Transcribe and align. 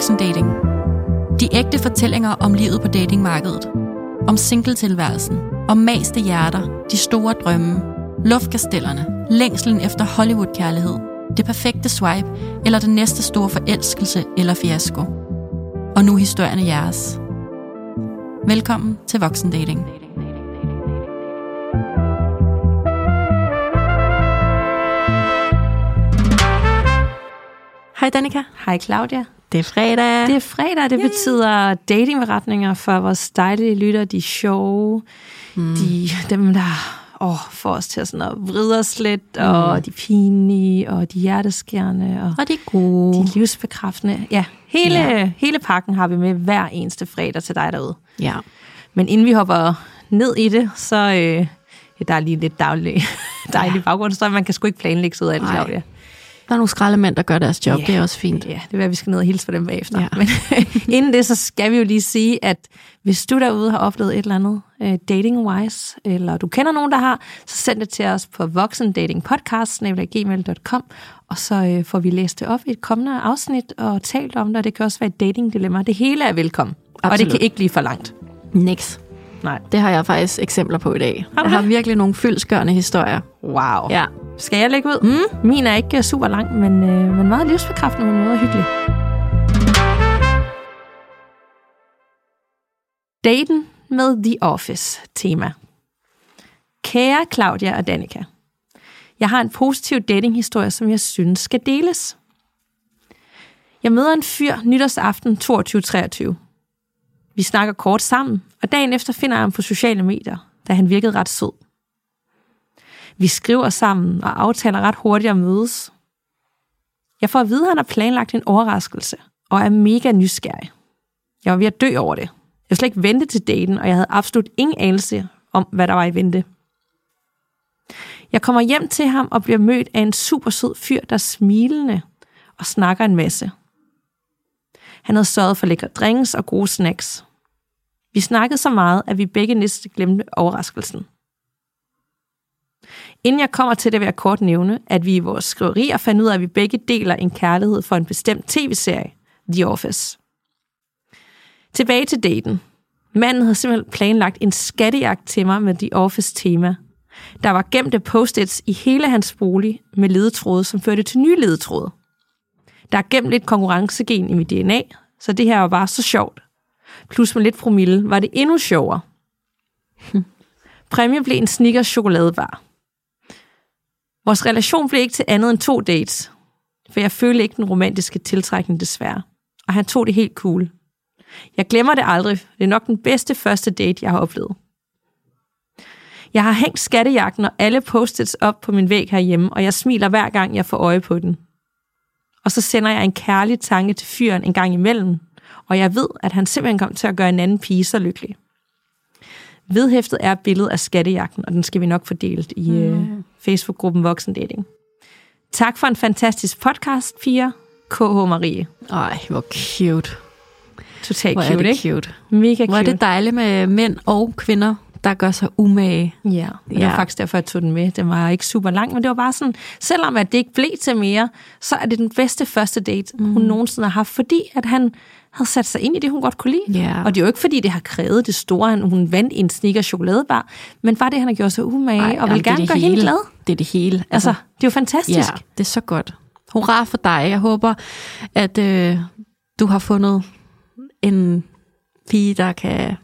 Voksendating. 0.00 0.46
De 1.40 1.48
ægte 1.52 1.78
fortællinger 1.78 2.30
om 2.30 2.54
livet 2.54 2.80
på 2.80 2.88
datingmarkedet. 2.88 3.70
Om 4.28 4.36
singletilværelsen. 4.36 5.38
Om 5.68 5.76
maste 5.76 6.20
hjerter. 6.20 6.84
De 6.90 6.96
store 6.96 7.34
drømme. 7.44 7.82
Luftkastellerne. 8.24 9.26
Længslen 9.30 9.80
efter 9.80 10.04
Hollywood-kærlighed. 10.04 10.98
Det 11.36 11.44
perfekte 11.44 11.88
swipe. 11.88 12.28
Eller 12.64 12.78
den 12.78 12.94
næste 12.94 13.22
store 13.22 13.48
forelskelse 13.48 14.24
eller 14.38 14.54
fiasko. 14.54 15.00
Og 15.96 16.04
nu 16.04 16.16
historierne 16.16 16.66
jeres. 16.66 17.20
Velkommen 18.46 18.98
til 19.06 19.20
Voksendating. 19.20 19.86
Hej 28.00 28.10
Danika. 28.10 28.42
Hej 28.66 28.78
Claudia. 28.78 29.24
Det 29.52 29.58
er 29.58 29.62
fredag. 29.62 30.26
Det 30.26 30.34
er 30.34 30.40
fredag, 30.40 30.90
det 30.90 31.00
Yay. 31.00 31.08
betyder 31.08 31.74
datingberetninger 31.74 32.74
for 32.74 33.00
vores 33.00 33.30
dejlige 33.30 33.74
lytter. 33.74 34.04
De 34.04 34.22
sjove, 34.22 35.02
mm. 35.54 35.76
de, 35.76 36.08
dem 36.30 36.54
der 36.54 37.00
åh, 37.20 37.36
får 37.50 37.70
os 37.70 37.88
til 37.88 38.00
at, 38.00 38.08
sådan 38.08 38.26
at 38.26 38.32
vride 38.36 38.78
os 38.78 38.98
lidt, 38.98 39.36
mm. 39.36 39.42
og 39.42 39.86
de 39.86 39.90
pinlige, 39.90 40.90
og 40.90 41.12
de 41.12 41.18
hjerteskærende, 41.18 42.20
og, 42.22 42.34
og 42.38 42.48
de 42.48 42.56
gode. 42.66 43.14
De 43.18 43.30
livsbekræftende. 43.34 44.26
Ja, 44.30 44.44
hele, 44.68 44.98
ja. 44.98 45.30
hele 45.36 45.58
pakken 45.58 45.94
har 45.94 46.08
vi 46.08 46.16
med 46.16 46.34
hver 46.34 46.66
eneste 46.66 47.06
fredag 47.06 47.42
til 47.42 47.54
dig 47.54 47.72
derude. 47.72 47.94
Ja. 48.20 48.34
Men 48.94 49.08
inden 49.08 49.26
vi 49.26 49.32
hopper 49.32 49.74
ned 50.10 50.36
i 50.36 50.48
det, 50.48 50.70
så 50.76 50.96
øh, 50.96 51.46
ja, 52.00 52.04
der 52.08 52.14
er 52.14 52.20
lige 52.20 52.36
lidt 52.36 52.58
daglig, 52.58 53.02
dejlig 53.52 53.76
ja. 53.76 53.82
baggrundsstøj. 53.82 54.28
Man 54.28 54.44
kan 54.44 54.54
sgu 54.54 54.66
ikke 54.66 54.78
planlægge 54.78 55.16
sig 55.16 55.26
ud 55.26 55.32
af 55.32 55.40
det, 55.40 55.48
Claudia. 55.48 55.82
Der 56.50 56.54
er 56.54 56.58
nogle 56.58 56.68
skraldemænd, 56.68 57.16
der 57.16 57.22
gør 57.22 57.38
deres 57.38 57.66
job. 57.66 57.78
Yeah. 57.78 57.86
Det 57.86 57.96
er 57.96 58.02
også 58.02 58.18
fint. 58.18 58.46
Ja, 58.46 58.60
det 58.70 58.80
er, 58.80 58.84
at 58.84 58.90
vi 58.90 58.94
skal 58.94 59.10
ned 59.10 59.18
og 59.18 59.24
hilse 59.24 59.44
for 59.44 59.52
dem 59.52 59.66
bagefter. 59.66 60.00
Ja. 60.00 60.08
Men 60.16 60.28
inden 60.96 61.12
det, 61.12 61.26
så 61.26 61.34
skal 61.34 61.72
vi 61.72 61.76
jo 61.76 61.84
lige 61.84 62.00
sige, 62.00 62.44
at 62.44 62.56
hvis 63.02 63.26
du 63.26 63.38
derude 63.38 63.70
har 63.70 63.78
oplevet 63.78 64.12
et 64.12 64.18
eller 64.18 64.34
andet 64.34 64.60
uh, 64.80 64.94
dating-wise, 65.08 65.96
eller 66.04 66.36
du 66.36 66.46
kender 66.46 66.72
nogen, 66.72 66.90
der 66.90 66.98
har, 66.98 67.20
så 67.46 67.56
send 67.56 67.80
det 67.80 67.88
til 67.88 68.06
os 68.06 68.26
på 68.26 68.46
voksendatingpodcast.gmail.com, 68.46 70.84
og 71.28 71.38
så 71.38 71.76
uh, 71.78 71.84
får 71.84 71.98
vi 71.98 72.10
læst 72.10 72.40
det 72.40 72.48
op 72.48 72.60
i 72.66 72.70
et 72.70 72.80
kommende 72.80 73.20
afsnit 73.20 73.72
og 73.78 74.02
talt 74.02 74.36
om 74.36 74.48
det, 74.48 74.56
og 74.56 74.64
det 74.64 74.74
kan 74.74 74.84
også 74.84 74.98
være 74.98 75.08
et 75.08 75.20
dating-dilemma. 75.20 75.82
Det 75.82 75.94
hele 75.94 76.24
er 76.24 76.32
velkommen, 76.32 76.76
Absolut. 77.02 77.12
og 77.12 77.18
det 77.18 77.30
kan 77.30 77.40
ikke 77.40 77.56
blive 77.56 77.70
for 77.70 77.80
langt. 77.80 78.14
Nix. 78.52 78.98
Nej. 79.42 79.58
Det 79.72 79.80
har 79.80 79.90
jeg 79.90 80.06
faktisk 80.06 80.38
eksempler 80.42 80.78
på 80.78 80.94
i 80.94 80.98
dag. 80.98 81.26
Har 81.36 81.42
jeg 81.42 81.52
har 81.52 81.62
virkelig 81.62 81.96
nogle 81.96 82.14
fyldskørende 82.14 82.72
historier. 82.72 83.20
Wow. 83.44 83.90
Ja. 83.90 84.04
Skal 84.40 84.58
jeg 84.58 84.70
lægge 84.70 84.88
ud? 84.88 85.00
Mm. 85.02 85.48
Min 85.48 85.66
er 85.66 85.74
ikke 85.74 86.02
super 86.02 86.28
lang, 86.28 86.58
men, 86.58 86.82
øh, 86.82 87.16
men 87.16 87.28
meget 87.28 87.46
livsbekræftende 87.46 88.06
på 88.06 88.16
en 88.16 88.24
måde 88.24 88.38
hyggelig. 88.38 88.64
Daten 93.24 93.66
med 93.88 94.22
The 94.24 94.36
Office 94.40 95.00
tema. 95.14 95.52
Kære 96.84 97.26
Claudia 97.34 97.78
og 97.78 97.86
Danika. 97.86 98.22
Jeg 99.20 99.28
har 99.28 99.40
en 99.40 99.50
positiv 99.50 100.00
datinghistorie, 100.00 100.70
som 100.70 100.90
jeg 100.90 101.00
synes 101.00 101.38
skal 101.38 101.60
deles. 101.66 102.16
Jeg 103.82 103.92
møder 103.92 104.12
en 104.12 104.22
fyr 104.22 104.54
nytårsaften 104.64 105.38
22-23. 105.44 106.34
Vi 107.34 107.42
snakker 107.42 107.72
kort 107.72 108.02
sammen, 108.02 108.42
og 108.62 108.72
dagen 108.72 108.92
efter 108.92 109.12
finder 109.12 109.36
jeg 109.36 109.42
ham 109.42 109.52
på 109.52 109.62
sociale 109.62 110.02
medier, 110.02 110.50
da 110.68 110.72
han 110.72 110.90
virkede 110.90 111.12
ret 111.12 111.28
sød. 111.28 111.69
Vi 113.20 113.26
skriver 113.26 113.68
sammen 113.68 114.24
og 114.24 114.42
aftaler 114.42 114.80
ret 114.80 114.94
hurtigt 114.94 115.30
at 115.30 115.36
mødes. 115.36 115.92
Jeg 117.20 117.30
får 117.30 117.40
at 117.40 117.48
vide, 117.48 117.62
at 117.62 117.68
han 117.68 117.78
har 117.78 117.84
planlagt 117.84 118.34
en 118.34 118.42
overraskelse 118.46 119.16
og 119.50 119.60
er 119.60 119.68
mega 119.68 120.12
nysgerrig. 120.12 120.70
Jeg 121.44 121.52
var 121.52 121.56
ved 121.56 121.66
at 121.66 121.80
dø 121.80 121.96
over 121.96 122.14
det. 122.14 122.28
Jeg 122.70 122.76
slet 122.76 122.86
ikke 122.86 123.02
vente 123.02 123.26
til 123.26 123.46
daten, 123.46 123.78
og 123.78 123.88
jeg 123.88 123.94
havde 123.94 124.06
absolut 124.08 124.48
ingen 124.56 124.78
anelse 124.78 125.28
om, 125.52 125.66
hvad 125.72 125.88
der 125.88 125.94
var 125.94 126.04
i 126.04 126.14
vente. 126.14 126.44
Jeg 128.32 128.42
kommer 128.42 128.60
hjem 128.60 128.88
til 128.88 129.06
ham 129.06 129.28
og 129.30 129.42
bliver 129.42 129.58
mødt 129.58 129.88
af 129.94 130.00
en 130.00 130.12
super 130.12 130.50
sød 130.50 130.74
fyr, 130.74 131.00
der 131.00 131.14
er 131.14 131.18
smilende 131.18 132.00
og 132.58 132.66
snakker 132.66 133.04
en 133.04 133.16
masse. 133.16 133.50
Han 135.02 135.14
havde 135.14 135.24
sørget 135.24 135.56
for 135.56 135.66
lækre 135.66 135.88
drinks 135.88 136.34
og 136.34 136.46
gode 136.46 136.68
snacks. 136.68 137.24
Vi 138.12 138.20
snakkede 138.20 138.58
så 138.58 138.70
meget, 138.70 139.02
at 139.06 139.18
vi 139.18 139.26
begge 139.26 139.54
næsten 139.54 139.90
glemte 139.96 140.24
overraskelsen. 140.32 141.06
Inden 143.24 143.40
jeg 143.40 143.50
kommer 143.50 143.74
til 143.74 143.92
det, 143.92 144.00
vil 144.00 144.06
jeg 144.06 144.16
kort 144.16 144.40
nævne, 144.40 144.78
at 144.86 145.04
vi 145.04 145.16
i 145.16 145.18
vores 145.18 145.44
skriverier 145.44 145.96
fandt 145.96 146.20
ud 146.20 146.26
af, 146.26 146.34
at 146.34 146.40
vi 146.40 146.46
begge 146.46 146.78
deler 146.88 147.14
en 147.14 147.30
kærlighed 147.30 147.82
for 147.82 147.96
en 147.96 148.04
bestemt 148.04 148.48
tv-serie, 148.48 149.10
The 149.52 149.66
Office. 149.66 150.18
Tilbage 151.72 152.06
til 152.06 152.22
daten. 152.22 152.60
Manden 153.12 153.42
havde 153.42 153.54
simpelthen 153.54 153.90
planlagt 153.90 154.38
en 154.40 154.52
skattejagt 154.52 155.28
til 155.28 155.46
mig 155.46 155.62
med 155.62 155.74
The 155.74 155.92
Office-tema. 155.92 156.74
Der 157.42 157.50
var 157.50 157.68
gemte 157.70 158.00
post-its 158.00 158.62
i 158.66 158.72
hele 158.72 159.08
hans 159.08 159.34
bolig 159.34 159.80
med 159.96 160.08
ledetråde, 160.08 160.64
som 160.64 160.80
førte 160.80 161.02
til 161.02 161.18
nye 161.18 161.40
ledetråde. 161.40 161.90
Der 162.92 162.98
er 162.98 163.02
gemt 163.10 163.30
lidt 163.30 163.46
konkurrencegen 163.46 164.30
i 164.30 164.34
mit 164.34 164.50
DNA, 164.50 164.82
så 165.20 165.32
det 165.32 165.46
her 165.46 165.60
var 165.60 165.68
bare 165.68 165.86
så 165.86 166.02
sjovt. 166.02 166.42
Plus 167.08 167.34
med 167.34 167.42
lidt 167.42 167.58
promille 167.58 168.10
var 168.10 168.20
det 168.20 168.30
endnu 168.32 168.58
sjovere. 168.58 169.00
Præmie 170.90 171.22
blev 171.22 171.36
en 171.36 171.46
Snickers 171.46 171.86
chokoladebar. 171.86 172.62
Vores 174.24 174.46
relation 174.46 174.88
blev 174.88 175.00
ikke 175.00 175.12
til 175.12 175.24
andet 175.28 175.50
end 175.50 175.58
to 175.58 175.80
dates, 175.80 176.32
for 176.90 177.00
jeg 177.00 177.12
følte 177.12 177.42
ikke 177.42 177.56
den 177.56 177.64
romantiske 177.64 178.18
tiltrækning 178.18 178.80
desværre. 178.80 179.22
Og 179.68 179.74
han 179.74 179.84
tog 179.84 180.06
det 180.06 180.14
helt 180.14 180.34
cool. 180.34 180.70
Jeg 181.56 181.66
glemmer 181.66 181.94
det 181.94 182.04
aldrig. 182.06 182.38
Det 182.58 182.64
er 182.64 182.68
nok 182.68 182.86
den 182.86 182.98
bedste 182.98 183.34
første 183.34 183.70
date, 183.70 184.04
jeg 184.04 184.10
har 184.10 184.18
oplevet. 184.18 184.56
Jeg 186.34 186.44
har 186.44 186.52
hængt 186.52 186.78
skattejagten 186.78 187.44
og 187.44 187.50
alle 187.58 187.80
post 187.80 188.36
op 188.40 188.60
på 188.60 188.72
min 188.72 188.88
væg 188.88 189.10
herhjemme, 189.10 189.52
og 189.52 189.64
jeg 189.64 189.74
smiler 189.74 190.08
hver 190.08 190.30
gang, 190.30 190.56
jeg 190.56 190.66
får 190.66 190.76
øje 190.76 191.00
på 191.00 191.18
den. 191.18 191.36
Og 192.44 192.50
så 192.50 192.60
sender 192.60 192.90
jeg 192.90 193.04
en 193.04 193.12
kærlig 193.12 193.60
tanke 193.60 193.92
til 193.92 194.06
fyren 194.06 194.44
en 194.44 194.52
gang 194.52 194.74
imellem, 194.74 195.18
og 195.68 195.78
jeg 195.78 195.94
ved, 195.94 196.08
at 196.22 196.32
han 196.32 196.46
simpelthen 196.46 196.78
kom 196.78 196.94
til 196.94 197.06
at 197.06 197.16
gøre 197.16 197.28
en 197.28 197.40
anden 197.40 197.58
pige 197.58 197.84
så 197.84 197.98
lykkelig. 197.98 198.36
Vedhæftet 199.70 200.18
er 200.22 200.34
billedet 200.34 200.70
af 200.70 200.80
skattejagten, 200.80 201.44
og 201.46 201.52
den 201.52 201.62
skal 201.62 201.80
vi 201.80 201.86
nok 201.86 202.06
få 202.06 202.14
delt 202.14 202.52
i 202.56 202.70
mm. 202.70 203.24
Facebook-gruppen 203.40 204.04
Voksendating. 204.04 204.66
Tak 205.52 205.78
for 205.78 205.86
en 205.86 205.96
fantastisk 205.96 206.60
podcast, 206.60 207.20
Pia. 207.22 207.50
KH 207.90 208.02
Marie. 208.02 208.66
Ej, 208.90 209.18
hvor 209.28 209.44
cute. 209.54 210.10
Totalt 211.02 211.38
cute, 211.38 211.52
er 211.52 211.56
det 211.56 211.66
ikke? 211.66 211.80
cute. 211.80 212.10
Mega 212.30 212.54
cute. 212.54 212.66
Hvor 212.66 212.78
er 212.78 212.82
det 212.82 213.00
dejligt 213.00 213.34
med 213.34 213.66
mænd 213.66 213.96
og 214.06 214.32
kvinder, 214.36 214.74
der 215.04 215.14
gør 215.14 215.30
sig 215.30 215.48
umage. 215.56 216.14
Ja, 216.24 216.30
ja. 216.30 216.48
det 216.70 216.84
var 216.84 216.96
faktisk 216.96 217.18
derfor, 217.18 217.38
jeg 217.38 217.44
tog 217.44 217.62
den 217.62 217.72
med. 217.72 217.90
Den 217.90 218.08
var 218.08 218.28
ikke 218.28 218.46
super 218.46 218.70
lang, 218.70 218.94
men 218.94 219.02
det 219.02 219.08
var 219.08 219.14
bare 219.14 219.32
sådan, 219.32 219.54
selvom 219.80 220.16
at 220.16 220.32
det 220.32 220.38
ikke 220.38 220.52
blev 220.52 220.70
til 220.82 220.96
mere, 220.96 221.28
så 221.60 221.76
er 221.76 221.86
det 221.86 221.98
den 221.98 222.10
bedste 222.16 222.46
første 222.46 222.80
date, 222.80 223.12
mm. 223.18 223.32
hun 223.32 223.42
nogensinde 223.42 223.88
har 223.88 223.92
haft, 223.92 224.08
fordi 224.08 224.42
at 224.54 224.64
han 224.64 224.94
havde 225.32 225.50
sat 225.50 225.66
sig 225.66 225.80
ind 225.80 225.96
i 225.96 225.98
det, 225.98 226.10
hun 226.10 226.22
godt 226.22 226.38
kunne 226.38 226.50
lide. 226.50 226.80
Yeah. 226.80 227.04
Og 227.04 227.14
det 227.14 227.20
er 227.20 227.24
jo 227.24 227.26
ikke, 227.26 227.38
fordi 227.38 227.60
det 227.60 227.70
har 227.70 227.80
krævet 227.80 228.26
det 228.26 228.34
store, 228.34 228.80
hun 228.80 229.12
vandt 229.12 229.32
en 229.36 229.50
snikker 229.50 229.82
chokoladebar, 229.82 230.48
men 230.82 230.96
bare 230.96 231.10
det, 231.10 231.18
han 231.18 231.28
har 231.28 231.34
gjort 231.34 231.52
sig 231.52 231.64
umage, 231.64 232.00
Ej, 232.00 232.18
og 232.20 232.30
vil 232.30 232.42
gerne 232.42 232.66
gøre 232.66 232.78
hende 232.78 232.96
glad. 232.96 233.18
Det 233.46 233.52
er 233.52 233.56
det 233.56 233.66
hele. 233.66 234.04
Altså, 234.10 234.28
altså, 234.28 234.42
det 234.56 234.64
er 234.64 234.66
jo 234.66 234.70
fantastisk. 234.70 235.18
Ja, 235.18 235.34
det 235.58 235.60
er 235.60 235.64
så 235.64 235.80
godt. 235.80 236.14
Hurra 236.52 236.84
for 236.84 236.96
dig. 236.96 237.26
Jeg 237.30 237.38
håber, 237.38 237.74
at 238.34 238.58
øh, 238.58 238.98
du 239.60 239.66
har 239.66 239.78
fundet 239.78 240.22
en 241.02 241.44
pige, 242.10 242.34
der 242.34 242.52
kan 242.52 242.96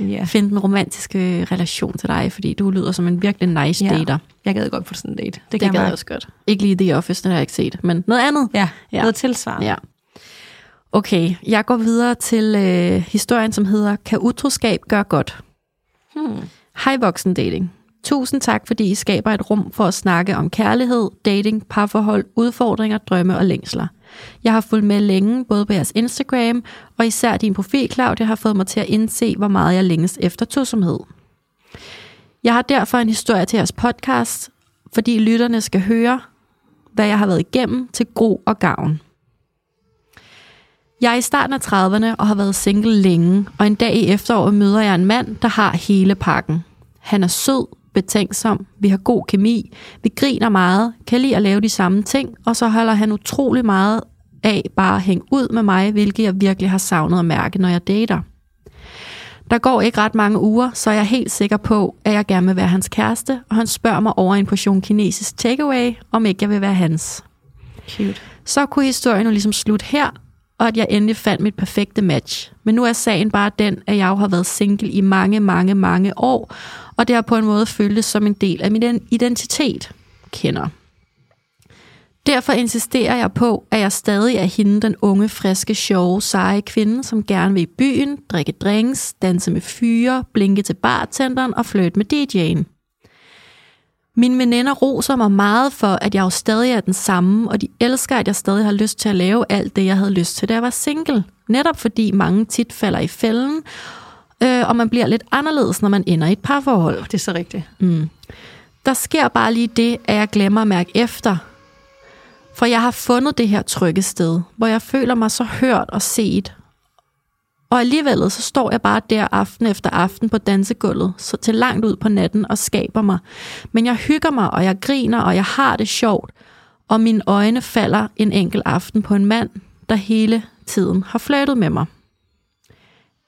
yeah. 0.00 0.26
finde 0.26 0.48
den 0.48 0.58
romantiske 0.58 1.44
relation 1.52 1.98
til 1.98 2.08
dig, 2.08 2.32
fordi 2.32 2.54
du 2.54 2.70
lyder 2.70 2.92
som 2.92 3.08
en 3.08 3.22
virkelig 3.22 3.64
nice 3.64 3.84
yeah. 3.84 3.98
dater. 3.98 4.18
Jeg 4.44 4.54
gad 4.54 4.70
godt 4.70 4.84
på 4.84 4.94
sådan 4.94 5.10
en 5.10 5.16
date. 5.16 5.30
Det, 5.30 5.42
det 5.52 5.60
kan 5.60 5.74
jeg 5.74 5.92
også 5.92 6.06
godt. 6.06 6.28
Ikke 6.46 6.62
lige 6.62 6.76
The 6.76 6.96
Office, 6.96 7.22
det 7.22 7.30
har 7.30 7.36
jeg 7.36 7.42
ikke 7.42 7.52
set, 7.52 7.84
men 7.84 8.04
noget 8.06 8.20
andet. 8.20 8.48
Ja, 8.54 8.68
ja. 8.92 9.00
noget 9.00 9.14
tilsvarende. 9.14 9.66
Ja. 9.66 9.74
Okay, 10.94 11.34
jeg 11.46 11.66
går 11.66 11.76
videre 11.76 12.14
til 12.14 12.54
øh, 12.56 13.00
historien, 13.00 13.52
som 13.52 13.64
hedder 13.64 13.96
Kan 13.96 14.18
utroskab 14.22 14.80
gøre 14.88 15.04
godt? 15.04 15.38
Hmm. 16.14 16.48
Hej 16.84 16.96
voksen 16.96 17.34
dating. 17.34 17.72
Tusind 18.04 18.40
tak, 18.40 18.66
fordi 18.66 18.90
I 18.90 18.94
skaber 18.94 19.30
et 19.30 19.50
rum 19.50 19.72
for 19.72 19.84
at 19.84 19.94
snakke 19.94 20.36
om 20.36 20.50
kærlighed, 20.50 21.10
dating, 21.24 21.66
parforhold, 21.68 22.24
udfordringer, 22.36 22.98
drømme 22.98 23.36
og 23.36 23.44
længsler. 23.44 23.86
Jeg 24.44 24.52
har 24.52 24.60
fulgt 24.60 24.84
med 24.84 25.00
længe, 25.00 25.44
både 25.44 25.66
på 25.66 25.72
jeres 25.72 25.92
Instagram, 25.94 26.64
og 26.98 27.06
især 27.06 27.36
din 27.36 27.54
profil, 27.54 27.92
Claudia, 27.92 28.26
har 28.26 28.34
fået 28.34 28.56
mig 28.56 28.66
til 28.66 28.80
at 28.80 28.88
indse, 28.88 29.34
hvor 29.38 29.48
meget 29.48 29.74
jeg 29.74 29.84
længes 29.84 30.18
efter 30.20 30.46
tosomhed. 30.46 30.98
Jeg 32.44 32.54
har 32.54 32.62
derfor 32.62 32.98
en 32.98 33.08
historie 33.08 33.44
til 33.44 33.56
jeres 33.56 33.72
podcast, 33.72 34.50
fordi 34.94 35.18
lytterne 35.18 35.60
skal 35.60 35.80
høre, 35.80 36.20
hvad 36.92 37.06
jeg 37.06 37.18
har 37.18 37.26
været 37.26 37.40
igennem 37.40 37.88
til 37.88 38.06
gro 38.14 38.42
og 38.46 38.58
gavn. 38.58 39.00
Jeg 41.02 41.12
er 41.12 41.16
i 41.16 41.20
starten 41.20 41.54
af 41.54 41.58
30'erne 41.58 42.14
og 42.18 42.26
har 42.26 42.34
været 42.34 42.54
single 42.54 42.94
længe, 42.94 43.46
og 43.58 43.66
en 43.66 43.74
dag 43.74 43.94
i 43.94 44.06
efteråret 44.06 44.54
møder 44.54 44.80
jeg 44.80 44.94
en 44.94 45.06
mand, 45.06 45.36
der 45.42 45.48
har 45.48 45.76
hele 45.76 46.14
pakken. 46.14 46.64
Han 46.98 47.22
er 47.22 47.28
sød, 47.28 47.66
betænksom, 47.94 48.66
vi 48.80 48.88
har 48.88 48.96
god 48.96 49.24
kemi, 49.28 49.72
vi 50.02 50.10
griner 50.16 50.48
meget, 50.48 50.92
kan 51.06 51.20
lide 51.20 51.36
at 51.36 51.42
lave 51.42 51.60
de 51.60 51.68
samme 51.68 52.02
ting, 52.02 52.34
og 52.46 52.56
så 52.56 52.68
holder 52.68 52.92
han 52.92 53.12
utrolig 53.12 53.64
meget 53.64 54.00
af 54.42 54.62
bare 54.76 54.96
at 54.96 55.02
hænge 55.02 55.24
ud 55.30 55.48
med 55.52 55.62
mig, 55.62 55.92
hvilket 55.92 56.22
jeg 56.22 56.40
virkelig 56.40 56.70
har 56.70 56.78
savnet 56.78 57.18
at 57.18 57.24
mærke, 57.24 57.58
når 57.58 57.68
jeg 57.68 57.86
dater. 57.86 58.20
Der 59.50 59.58
går 59.58 59.80
ikke 59.80 59.98
ret 59.98 60.14
mange 60.14 60.38
uger, 60.38 60.70
så 60.74 60.90
er 60.90 60.94
jeg 60.94 61.06
helt 61.06 61.30
sikker 61.30 61.56
på, 61.56 61.96
at 62.04 62.12
jeg 62.12 62.26
gerne 62.26 62.46
vil 62.46 62.56
være 62.56 62.68
hans 62.68 62.88
kæreste, 62.88 63.40
og 63.50 63.56
han 63.56 63.66
spørger 63.66 64.00
mig 64.00 64.18
over 64.18 64.34
en 64.34 64.46
portion 64.46 64.80
kinesisk 64.80 65.36
takeaway, 65.36 65.94
om 66.12 66.26
ikke 66.26 66.38
jeg 66.42 66.50
vil 66.50 66.60
være 66.60 66.74
hans. 66.74 67.24
Cute. 67.88 68.14
Så 68.44 68.66
kunne 68.66 68.84
historien 68.84 69.24
jo 69.24 69.30
ligesom 69.30 69.52
slutte 69.52 69.86
her, 69.86 70.10
og 70.58 70.68
at 70.68 70.76
jeg 70.76 70.86
endelig 70.90 71.16
fandt 71.16 71.42
mit 71.42 71.54
perfekte 71.54 72.02
match. 72.02 72.52
Men 72.64 72.74
nu 72.74 72.84
er 72.84 72.92
sagen 72.92 73.30
bare 73.30 73.50
den, 73.58 73.82
at 73.86 73.96
jeg 73.96 74.08
jo 74.08 74.14
har 74.14 74.28
været 74.28 74.46
single 74.46 74.90
i 74.90 75.00
mange, 75.00 75.40
mange, 75.40 75.74
mange 75.74 76.18
år, 76.18 76.54
og 76.96 77.08
det 77.08 77.14
har 77.14 77.22
på 77.22 77.36
en 77.36 77.44
måde 77.44 77.66
føltes 77.66 78.04
som 78.04 78.26
en 78.26 78.32
del 78.32 78.62
af 78.62 78.70
min 78.70 79.06
identitet. 79.10 79.90
Kender. 80.30 80.68
Derfor 82.26 82.52
insisterer 82.52 83.16
jeg 83.16 83.32
på, 83.32 83.64
at 83.70 83.80
jeg 83.80 83.92
stadig 83.92 84.36
er 84.36 84.44
hende, 84.44 84.80
den 84.80 84.94
unge, 85.02 85.28
friske, 85.28 85.74
sjove, 85.74 86.22
seje 86.22 86.60
kvinde, 86.60 87.04
som 87.04 87.24
gerne 87.24 87.54
vil 87.54 87.62
i 87.62 87.66
byen, 87.78 88.18
drikke 88.28 88.52
drinks, 88.52 89.14
danse 89.22 89.50
med 89.50 89.60
fyre, 89.60 90.24
blinke 90.32 90.62
til 90.62 90.74
bartenderen 90.74 91.54
og 91.54 91.66
flytte 91.66 91.98
med 91.98 92.12
DJ'en. 92.12 92.81
Mine 94.16 94.38
veninder 94.38 94.72
roser 94.72 95.16
mig 95.16 95.32
meget 95.32 95.72
for, 95.72 95.98
at 96.00 96.14
jeg 96.14 96.22
jo 96.22 96.30
stadig 96.30 96.72
er 96.72 96.80
den 96.80 96.92
samme, 96.92 97.50
og 97.50 97.60
de 97.60 97.68
elsker, 97.80 98.16
at 98.16 98.26
jeg 98.26 98.36
stadig 98.36 98.64
har 98.64 98.72
lyst 98.72 98.98
til 98.98 99.08
at 99.08 99.14
lave 99.14 99.44
alt 99.48 99.76
det, 99.76 99.86
jeg 99.86 99.96
havde 99.96 100.10
lyst 100.10 100.36
til, 100.36 100.48
da 100.48 100.54
jeg 100.54 100.62
var 100.62 100.70
single. 100.70 101.24
Netop 101.48 101.78
fordi 101.78 102.10
mange 102.10 102.44
tit 102.44 102.72
falder 102.72 102.98
i 102.98 103.08
fælden, 103.08 103.62
øh, 104.42 104.68
og 104.68 104.76
man 104.76 104.88
bliver 104.90 105.06
lidt 105.06 105.24
anderledes, 105.30 105.82
når 105.82 105.88
man 105.88 106.04
ender 106.06 106.26
i 106.26 106.32
et 106.32 106.38
parforhold. 106.38 107.02
Det 107.02 107.14
er 107.14 107.18
så 107.18 107.32
rigtigt. 107.32 107.62
Mm. 107.78 108.10
Der 108.86 108.94
sker 108.94 109.28
bare 109.28 109.54
lige 109.54 109.66
det, 109.66 109.98
at 110.04 110.16
jeg 110.16 110.28
glemmer 110.28 110.60
at 110.60 110.66
mærke 110.66 110.90
efter. 110.94 111.36
For 112.54 112.66
jeg 112.66 112.82
har 112.82 112.90
fundet 112.90 113.38
det 113.38 113.48
her 113.48 113.62
trygge 113.62 114.02
sted, 114.02 114.40
hvor 114.56 114.66
jeg 114.66 114.82
føler 114.82 115.14
mig 115.14 115.30
så 115.30 115.44
hørt 115.44 115.90
og 115.90 116.02
set. 116.02 116.54
Og 117.72 117.80
alligevel 117.80 118.30
så 118.30 118.42
står 118.42 118.70
jeg 118.70 118.82
bare 118.82 119.00
der 119.10 119.28
aften 119.32 119.66
efter 119.66 119.90
aften 119.90 120.28
på 120.28 120.38
dansegulvet, 120.38 121.14
så 121.18 121.36
til 121.36 121.54
langt 121.54 121.84
ud 121.84 121.96
på 121.96 122.08
natten 122.08 122.50
og 122.50 122.58
skaber 122.58 123.02
mig. 123.02 123.18
Men 123.72 123.86
jeg 123.86 123.94
hygger 123.94 124.30
mig, 124.30 124.50
og 124.50 124.64
jeg 124.64 124.80
griner, 124.80 125.20
og 125.20 125.34
jeg 125.34 125.44
har 125.44 125.76
det 125.76 125.88
sjovt. 125.88 126.32
Og 126.88 127.00
mine 127.00 127.22
øjne 127.26 127.62
falder 127.62 128.08
en 128.16 128.32
enkelt 128.32 128.62
aften 128.66 129.02
på 129.02 129.14
en 129.14 129.26
mand, 129.26 129.50
der 129.88 129.94
hele 129.94 130.42
tiden 130.66 131.02
har 131.02 131.18
flirtet 131.18 131.58
med 131.58 131.70
mig. 131.70 131.86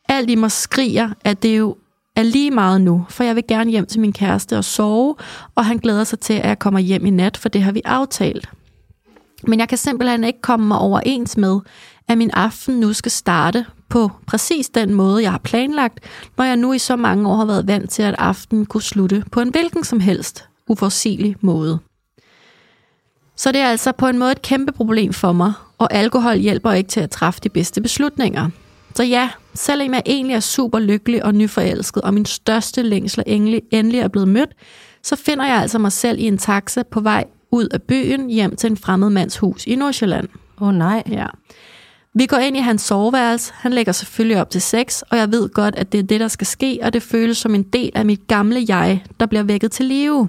Alt 0.09 0.31
i 0.31 0.35
mig 0.35 0.51
skriger, 0.53 1.11
at 1.25 1.43
det 1.43 1.59
jo 1.59 1.77
er 2.17 2.23
lige 2.23 2.51
meget 2.51 2.81
nu, 2.81 3.07
for 3.09 3.25
jeg 3.25 3.37
vil 3.37 3.45
gerne 3.49 3.71
hjem 3.71 3.87
til 3.87 4.01
min 4.01 4.13
kæreste 4.13 4.59
og 4.59 4.65
sove, 4.65 5.17
og 5.55 5.67
han 5.67 5.79
glæder 5.79 6.05
sig 6.05 6.21
til, 6.21 6.35
at 6.35 6.49
jeg 6.49 6.59
kommer 6.59 6.81
hjem 6.81 7.07
i 7.07 7.11
nat, 7.11 7.37
for 7.37 7.49
det 7.49 7.63
har 7.63 7.73
vi 7.73 7.83
aftalt. 7.85 8.49
Men 9.47 9.59
jeg 9.59 9.69
kan 9.69 9.79
simpelthen 9.79 10.25
ikke 10.25 10.41
komme 10.41 10.67
mig 10.67 10.79
overens 10.79 11.37
med, 11.37 11.61
at 12.09 12.19
min 12.19 12.31
aften 12.31 12.81
nu 12.81 12.93
skal 12.93 13.13
starte 13.13 13.67
på 13.95 14.11
præcis 14.27 14.69
den 14.69 14.95
måde, 14.95 15.23
jeg 15.23 15.31
har 15.31 15.39
planlagt, 15.39 16.01
når 16.37 16.45
jeg 16.45 16.57
nu 16.57 16.73
i 16.73 16.79
så 16.79 16.97
mange 16.97 17.29
år 17.29 17.37
har 17.37 17.45
været 17.45 17.67
vant 17.67 17.91
til, 17.91 18.03
at 18.03 18.15
aftenen 18.19 18.67
kunne 18.67 18.83
slutte 18.83 19.25
på 19.33 19.41
en 19.41 19.49
hvilken 19.49 19.85
som 19.85 20.01
helst 20.01 20.45
uforsigelig 20.69 21.37
måde. 21.41 21.79
Så 23.37 23.53
det 23.53 23.61
er 23.61 23.69
altså 23.69 23.93
på 23.93 24.07
en 24.07 24.19
måde 24.19 24.33
et 24.33 24.43
kæmpe 24.43 24.73
problem 24.73 25.13
for 25.13 25.33
mig, 25.33 25.53
og 25.79 25.95
alkohol 25.95 26.37
hjælper 26.37 26.73
ikke 26.73 26.89
til 26.89 27.01
at 27.01 27.11
træffe 27.11 27.41
de 27.41 27.49
bedste 27.49 27.81
beslutninger. 27.81 28.51
Så 28.95 29.03
ja, 29.03 29.31
selvom 29.55 29.95
jeg 29.95 30.03
egentlig 30.07 30.35
er 30.35 30.41
super 30.41 30.79
lykkelig 30.79 31.25
og 31.25 31.35
nyforelsket, 31.35 32.03
og 32.03 32.15
min 32.15 32.27
største 32.27 32.83
længsel 32.83 33.23
endelig 33.27 34.01
er 34.01 34.09
blevet 34.09 34.29
mødt, 34.29 34.51
så 35.03 35.17
finder 35.17 35.47
jeg 35.47 35.57
altså 35.57 35.79
mig 35.79 35.93
selv 35.93 36.19
i 36.19 36.27
en 36.27 36.39
taxa 36.39 36.83
på 36.83 37.01
vej 37.01 37.25
ud 37.51 37.69
af 37.69 37.83
byen 37.83 38.31
hjem 38.31 38.57
til 38.57 38.71
en 38.71 38.77
fremmed 38.77 39.11
mands 39.11 39.39
hus 39.39 39.67
i 39.67 39.77
Nordsjælland. 39.77 40.29
Åh 40.61 40.69
oh, 40.69 40.75
nej. 40.75 41.03
Ja. 41.11 41.27
Vi 42.17 42.27
går 42.27 42.37
ind 42.37 42.57
i 42.57 42.61
hans 42.61 42.83
soveværelse. 42.83 43.53
Han 43.57 43.73
lægger 43.73 43.93
selvfølgelig 43.93 44.41
op 44.41 44.51
til 44.51 44.63
sex, 44.63 45.03
og 45.03 45.19
jeg 45.19 45.33
ved 45.33 45.49
godt, 45.49 45.75
at 45.75 45.93
det 45.93 45.99
er 45.99 46.03
det, 46.03 46.21
der 46.21 46.29
skal 46.29 46.47
ske, 46.47 46.79
og 46.83 46.93
det 46.93 47.03
føles 47.03 47.39
som 47.39 47.55
en 47.55 47.63
del 47.63 47.91
af 47.95 48.05
mit 48.05 48.27
gamle 48.27 48.65
jeg, 48.69 49.05
der 49.21 49.27
bliver 49.27 49.43
vækket 49.43 49.73
til 49.73 49.87
live. 49.87 50.29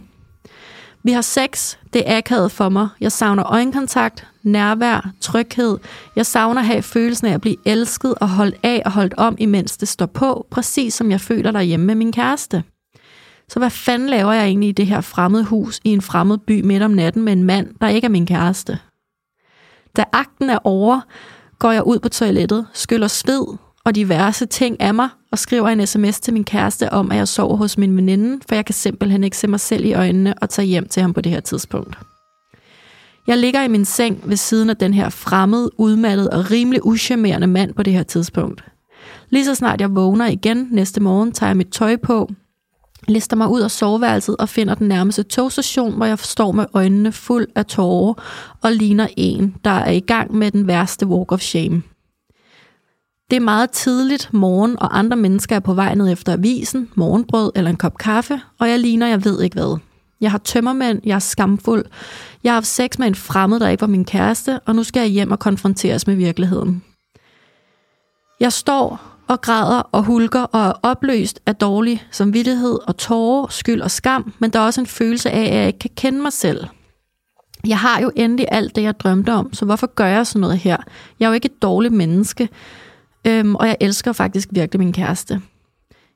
Vi 1.03 1.11
har 1.11 1.21
sex. 1.21 1.77
Det 1.93 2.09
er 2.09 2.17
akavet 2.17 2.51
for 2.51 2.69
mig. 2.69 2.87
Jeg 3.01 3.11
savner 3.11 3.51
øjenkontakt, 3.51 4.27
nærvær, 4.43 5.09
tryghed. 5.21 5.77
Jeg 6.15 6.25
savner 6.25 6.61
at 6.61 6.67
have 6.67 6.81
følelsen 6.81 7.27
af 7.27 7.33
at 7.33 7.41
blive 7.41 7.55
elsket 7.65 8.15
og 8.15 8.29
holdt 8.29 8.55
af 8.63 8.81
og 8.85 8.91
holdt 8.91 9.13
om, 9.17 9.35
imens 9.39 9.77
det 9.77 9.87
står 9.87 10.05
på, 10.05 10.47
præcis 10.51 10.93
som 10.93 11.11
jeg 11.11 11.21
føler 11.21 11.51
derhjemme 11.51 11.85
med 11.85 11.95
min 11.95 12.11
kæreste. 12.11 12.63
Så 13.49 13.59
hvad 13.59 13.69
fanden 13.69 14.09
laver 14.09 14.33
jeg 14.33 14.45
egentlig 14.45 14.69
i 14.69 14.71
det 14.71 14.87
her 14.87 15.01
fremmede 15.01 15.43
hus 15.43 15.79
i 15.83 15.89
en 15.89 16.01
fremmed 16.01 16.37
by 16.37 16.61
midt 16.61 16.83
om 16.83 16.91
natten 16.91 17.23
med 17.23 17.33
en 17.33 17.43
mand, 17.43 17.67
der 17.81 17.87
ikke 17.87 18.05
er 18.05 18.09
min 18.09 18.25
kæreste? 18.25 18.79
Da 19.95 20.03
akten 20.13 20.49
er 20.49 20.59
over, 20.63 21.01
går 21.59 21.71
jeg 21.71 21.87
ud 21.87 21.99
på 21.99 22.09
toilettet, 22.09 22.67
skyller 22.73 23.07
sved 23.07 23.57
og 23.85 23.95
diverse 23.95 24.45
ting 24.45 24.81
af 24.81 24.93
mig 24.93 25.09
og 25.31 25.39
skriver 25.39 25.69
en 25.69 25.87
sms 25.87 26.19
til 26.19 26.33
min 26.33 26.43
kæreste 26.43 26.93
om, 26.93 27.11
at 27.11 27.17
jeg 27.17 27.27
sover 27.27 27.57
hos 27.57 27.77
min 27.77 27.97
veninde, 27.97 28.39
for 28.47 28.55
jeg 28.55 28.65
kan 28.65 28.75
simpelthen 28.75 29.23
ikke 29.23 29.37
se 29.37 29.47
mig 29.47 29.59
selv 29.59 29.85
i 29.85 29.93
øjnene 29.93 30.33
og 30.33 30.49
tage 30.49 30.65
hjem 30.65 30.87
til 30.87 31.01
ham 31.01 31.13
på 31.13 31.21
det 31.21 31.31
her 31.31 31.39
tidspunkt. 31.39 31.97
Jeg 33.27 33.37
ligger 33.37 33.63
i 33.63 33.67
min 33.67 33.85
seng 33.85 34.21
ved 34.25 34.37
siden 34.37 34.69
af 34.69 34.77
den 34.77 34.93
her 34.93 35.09
fremmede, 35.09 35.79
udmattede 35.79 36.29
og 36.29 36.51
rimelig 36.51 36.85
uschammerende 36.85 37.47
mand 37.47 37.73
på 37.73 37.83
det 37.83 37.93
her 37.93 38.03
tidspunkt. 38.03 38.63
Lige 39.29 39.45
så 39.45 39.55
snart 39.55 39.81
jeg 39.81 39.95
vågner 39.95 40.27
igen 40.27 40.67
næste 40.71 41.01
morgen, 41.01 41.31
tager 41.31 41.49
jeg 41.49 41.57
mit 41.57 41.71
tøj 41.71 41.95
på, 41.95 42.29
lister 43.07 43.35
mig 43.35 43.47
ud 43.47 43.61
af 43.61 43.71
soveværelset 43.71 44.37
og 44.37 44.49
finder 44.49 44.75
den 44.75 44.87
nærmeste 44.87 45.23
togstation, 45.23 45.95
hvor 45.95 46.05
jeg 46.05 46.19
står 46.19 46.51
med 46.51 46.65
øjnene 46.73 47.11
fuld 47.11 47.47
af 47.55 47.65
tårer 47.65 48.13
og 48.61 48.71
ligner 48.71 49.07
en, 49.17 49.55
der 49.63 49.69
er 49.69 49.91
i 49.91 49.99
gang 49.99 50.35
med 50.35 50.51
den 50.51 50.67
værste 50.67 51.07
walk 51.07 51.31
of 51.31 51.41
shame. 51.41 51.83
Det 53.29 53.35
er 53.35 53.41
meget 53.41 53.71
tidligt 53.71 54.33
morgen, 54.33 54.79
og 54.79 54.97
andre 54.97 55.17
mennesker 55.17 55.55
er 55.55 55.59
på 55.59 55.73
vej 55.73 55.95
ned 55.95 56.11
efter 56.11 56.33
avisen, 56.33 56.89
morgenbrød 56.95 57.51
eller 57.55 57.69
en 57.69 57.77
kop 57.77 57.97
kaffe, 57.97 58.41
og 58.59 58.69
jeg 58.69 58.79
ligner, 58.79 59.07
jeg 59.07 59.25
ved 59.25 59.41
ikke 59.41 59.53
hvad. 59.53 59.77
Jeg 60.21 60.31
har 60.31 60.37
tømmermænd, 60.37 61.01
jeg 61.03 61.15
er 61.15 61.19
skamfuld, 61.19 61.85
jeg 62.43 62.51
har 62.51 62.55
haft 62.55 62.67
sex 62.67 62.99
med 62.99 63.07
en 63.07 63.15
fremmed, 63.15 63.59
der 63.59 63.69
ikke 63.69 63.81
var 63.81 63.87
min 63.87 64.05
kæreste, 64.05 64.59
og 64.59 64.75
nu 64.75 64.83
skal 64.83 64.99
jeg 64.99 65.09
hjem 65.09 65.31
og 65.31 65.39
konfronteres 65.39 66.07
med 66.07 66.15
virkeligheden. 66.15 66.83
Jeg 68.39 68.53
står 68.53 69.14
og 69.27 69.41
græder 69.41 69.79
og 69.91 70.03
hulker 70.03 70.41
og 70.41 70.65
er 70.65 70.73
opløst 70.83 71.39
af 71.45 71.55
dårlig 71.55 72.07
samvittighed 72.11 72.79
og 72.87 72.97
tårer, 72.97 73.47
skyld 73.47 73.81
og 73.81 73.91
skam, 73.91 74.33
men 74.39 74.49
der 74.49 74.59
er 74.59 74.63
også 74.63 74.81
en 74.81 74.87
følelse 74.87 75.29
af, 75.31 75.41
at 75.41 75.55
jeg 75.55 75.67
ikke 75.67 75.79
kan 75.79 75.89
kende 75.95 76.21
mig 76.21 76.33
selv. 76.33 76.65
Jeg 77.67 77.79
har 77.79 78.01
jo 78.01 78.11
endelig 78.15 78.47
alt 78.51 78.75
det, 78.75 78.81
jeg 78.83 78.99
drømte 78.99 79.33
om, 79.33 79.53
så 79.53 79.65
hvorfor 79.65 79.87
gør 79.87 80.05
jeg 80.05 80.27
sådan 80.27 80.41
noget 80.41 80.57
her? 80.57 80.77
Jeg 81.19 81.25
er 81.25 81.29
jo 81.29 81.33
ikke 81.33 81.45
et 81.45 81.61
dårligt 81.61 81.93
menneske, 81.93 82.49
øhm, 83.27 83.55
og 83.55 83.67
jeg 83.67 83.77
elsker 83.79 84.13
faktisk 84.13 84.49
virkelig 84.51 84.79
min 84.79 84.93
kæreste. 84.93 85.41